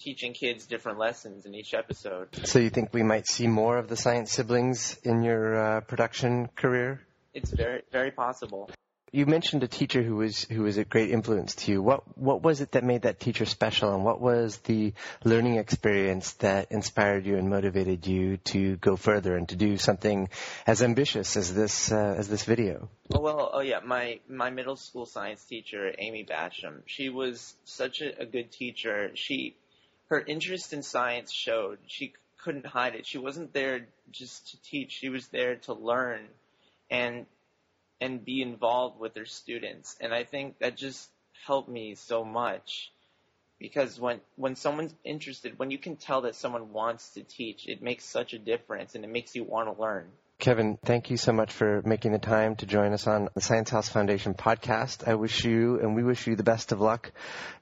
teaching 0.00 0.32
kids 0.32 0.66
different 0.66 0.98
lessons 0.98 1.44
in 1.44 1.54
each 1.54 1.74
episode. 1.74 2.28
So 2.44 2.58
you 2.58 2.70
think 2.70 2.94
we 2.94 3.02
might 3.02 3.26
see 3.26 3.46
more 3.46 3.76
of 3.76 3.88
the 3.88 3.96
science 3.96 4.32
siblings 4.32 4.96
in 5.02 5.22
your 5.22 5.56
uh, 5.56 5.80
production 5.82 6.48
career? 6.54 7.02
It's 7.34 7.50
very 7.50 7.82
very 7.92 8.10
possible. 8.10 8.70
You 9.10 9.26
mentioned 9.26 9.62
a 9.62 9.68
teacher 9.68 10.02
who 10.02 10.16
was 10.16 10.44
who 10.44 10.62
was 10.62 10.76
a 10.76 10.84
great 10.84 11.10
influence 11.10 11.54
to 11.56 11.72
you. 11.72 11.82
What 11.82 12.18
what 12.18 12.42
was 12.42 12.60
it 12.60 12.72
that 12.72 12.84
made 12.84 13.02
that 13.02 13.18
teacher 13.18 13.46
special, 13.46 13.94
and 13.94 14.04
what 14.04 14.20
was 14.20 14.58
the 14.58 14.92
learning 15.24 15.56
experience 15.56 16.32
that 16.34 16.70
inspired 16.70 17.24
you 17.24 17.36
and 17.36 17.48
motivated 17.48 18.06
you 18.06 18.36
to 18.52 18.76
go 18.76 18.96
further 18.96 19.36
and 19.36 19.48
to 19.48 19.56
do 19.56 19.76
something 19.78 20.28
as 20.66 20.82
ambitious 20.82 21.36
as 21.36 21.54
this 21.54 21.90
uh, 21.90 22.14
as 22.18 22.28
this 22.28 22.44
video? 22.44 22.90
Oh 23.12 23.20
well, 23.20 23.50
oh 23.52 23.60
yeah, 23.60 23.80
my 23.84 24.20
my 24.28 24.50
middle 24.50 24.76
school 24.76 25.06
science 25.06 25.42
teacher, 25.44 25.92
Amy 25.98 26.24
Basham. 26.24 26.82
She 26.86 27.08
was 27.08 27.54
such 27.64 28.02
a, 28.02 28.22
a 28.22 28.26
good 28.26 28.52
teacher. 28.52 29.10
She 29.14 29.56
her 30.10 30.20
interest 30.20 30.72
in 30.72 30.82
science 30.82 31.32
showed. 31.32 31.78
She 31.86 32.12
couldn't 32.42 32.66
hide 32.66 32.94
it. 32.94 33.06
She 33.06 33.18
wasn't 33.18 33.52
there 33.52 33.88
just 34.10 34.50
to 34.50 34.62
teach. 34.62 34.92
She 34.92 35.08
was 35.08 35.28
there 35.28 35.56
to 35.56 35.72
learn, 35.72 36.26
and 36.90 37.26
and 38.00 38.24
be 38.24 38.42
involved 38.42 38.98
with 38.98 39.14
their 39.14 39.26
students. 39.26 39.96
And 40.00 40.14
I 40.14 40.24
think 40.24 40.58
that 40.58 40.76
just 40.76 41.10
helped 41.46 41.68
me 41.68 41.94
so 41.94 42.24
much 42.24 42.92
because 43.58 43.98
when 43.98 44.20
when 44.36 44.54
someone's 44.56 44.94
interested, 45.04 45.58
when 45.58 45.70
you 45.70 45.78
can 45.78 45.96
tell 45.96 46.22
that 46.22 46.34
someone 46.36 46.72
wants 46.72 47.10
to 47.14 47.22
teach, 47.22 47.66
it 47.66 47.82
makes 47.82 48.04
such 48.04 48.32
a 48.32 48.38
difference 48.38 48.94
and 48.94 49.04
it 49.04 49.10
makes 49.10 49.34
you 49.34 49.44
want 49.44 49.74
to 49.74 49.80
learn. 49.80 50.10
Kevin, 50.38 50.78
thank 50.84 51.10
you 51.10 51.16
so 51.16 51.32
much 51.32 51.52
for 51.52 51.82
making 51.84 52.12
the 52.12 52.20
time 52.20 52.54
to 52.54 52.66
join 52.66 52.92
us 52.92 53.08
on 53.08 53.28
the 53.34 53.40
Science 53.40 53.70
House 53.70 53.88
Foundation 53.88 54.34
podcast. 54.34 55.08
I 55.08 55.14
wish 55.16 55.44
you 55.44 55.80
and 55.80 55.96
we 55.96 56.04
wish 56.04 56.28
you 56.28 56.36
the 56.36 56.44
best 56.44 56.70
of 56.70 56.80
luck 56.80 57.10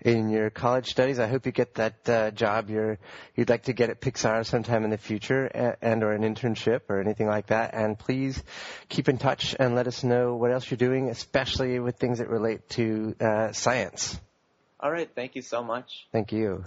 in 0.03 0.29
your 0.29 0.51
college 0.51 0.89
studies. 0.89 1.18
I 1.18 1.27
hope 1.27 1.47
you 1.47 1.53
get 1.53 1.77
that 1.77 2.07
uh, 2.07 2.31
job 2.33 2.68
you're, 2.68 2.99
you'd 3.35 3.49
like 3.49 3.62
to 3.62 3.72
get 3.72 3.89
at 3.89 4.03
Pixar 4.03 4.45
sometime 4.45 4.85
in 4.85 4.91
the 4.91 4.99
future 4.99 5.47
and, 5.47 5.77
and 5.81 6.03
or 6.03 6.12
an 6.12 6.20
internship 6.20 6.81
or 6.91 7.01
anything 7.01 7.29
like 7.29 7.47
that. 7.47 7.72
And 7.72 7.99
please 7.99 8.43
keep 8.91 9.09
in 9.09 9.16
touch 9.16 9.57
and 9.59 9.74
let 9.74 9.87
us 9.87 10.05
know 10.05 10.37
what 10.37 10.53
else 10.53 10.70
you're 10.70 10.77
doing, 10.77 11.09
especially 11.09 11.81
with 11.81 11.97
things 11.97 12.18
that 12.18 12.29
relate 12.29 12.68
to 12.70 13.16
uh, 13.18 13.53
science. 13.53 14.20
All 14.79 14.93
right. 14.93 15.09
Thank 15.14 15.35
you 15.35 15.41
so 15.41 15.62
much. 15.62 16.07
Thank 16.12 16.31
you. 16.31 16.66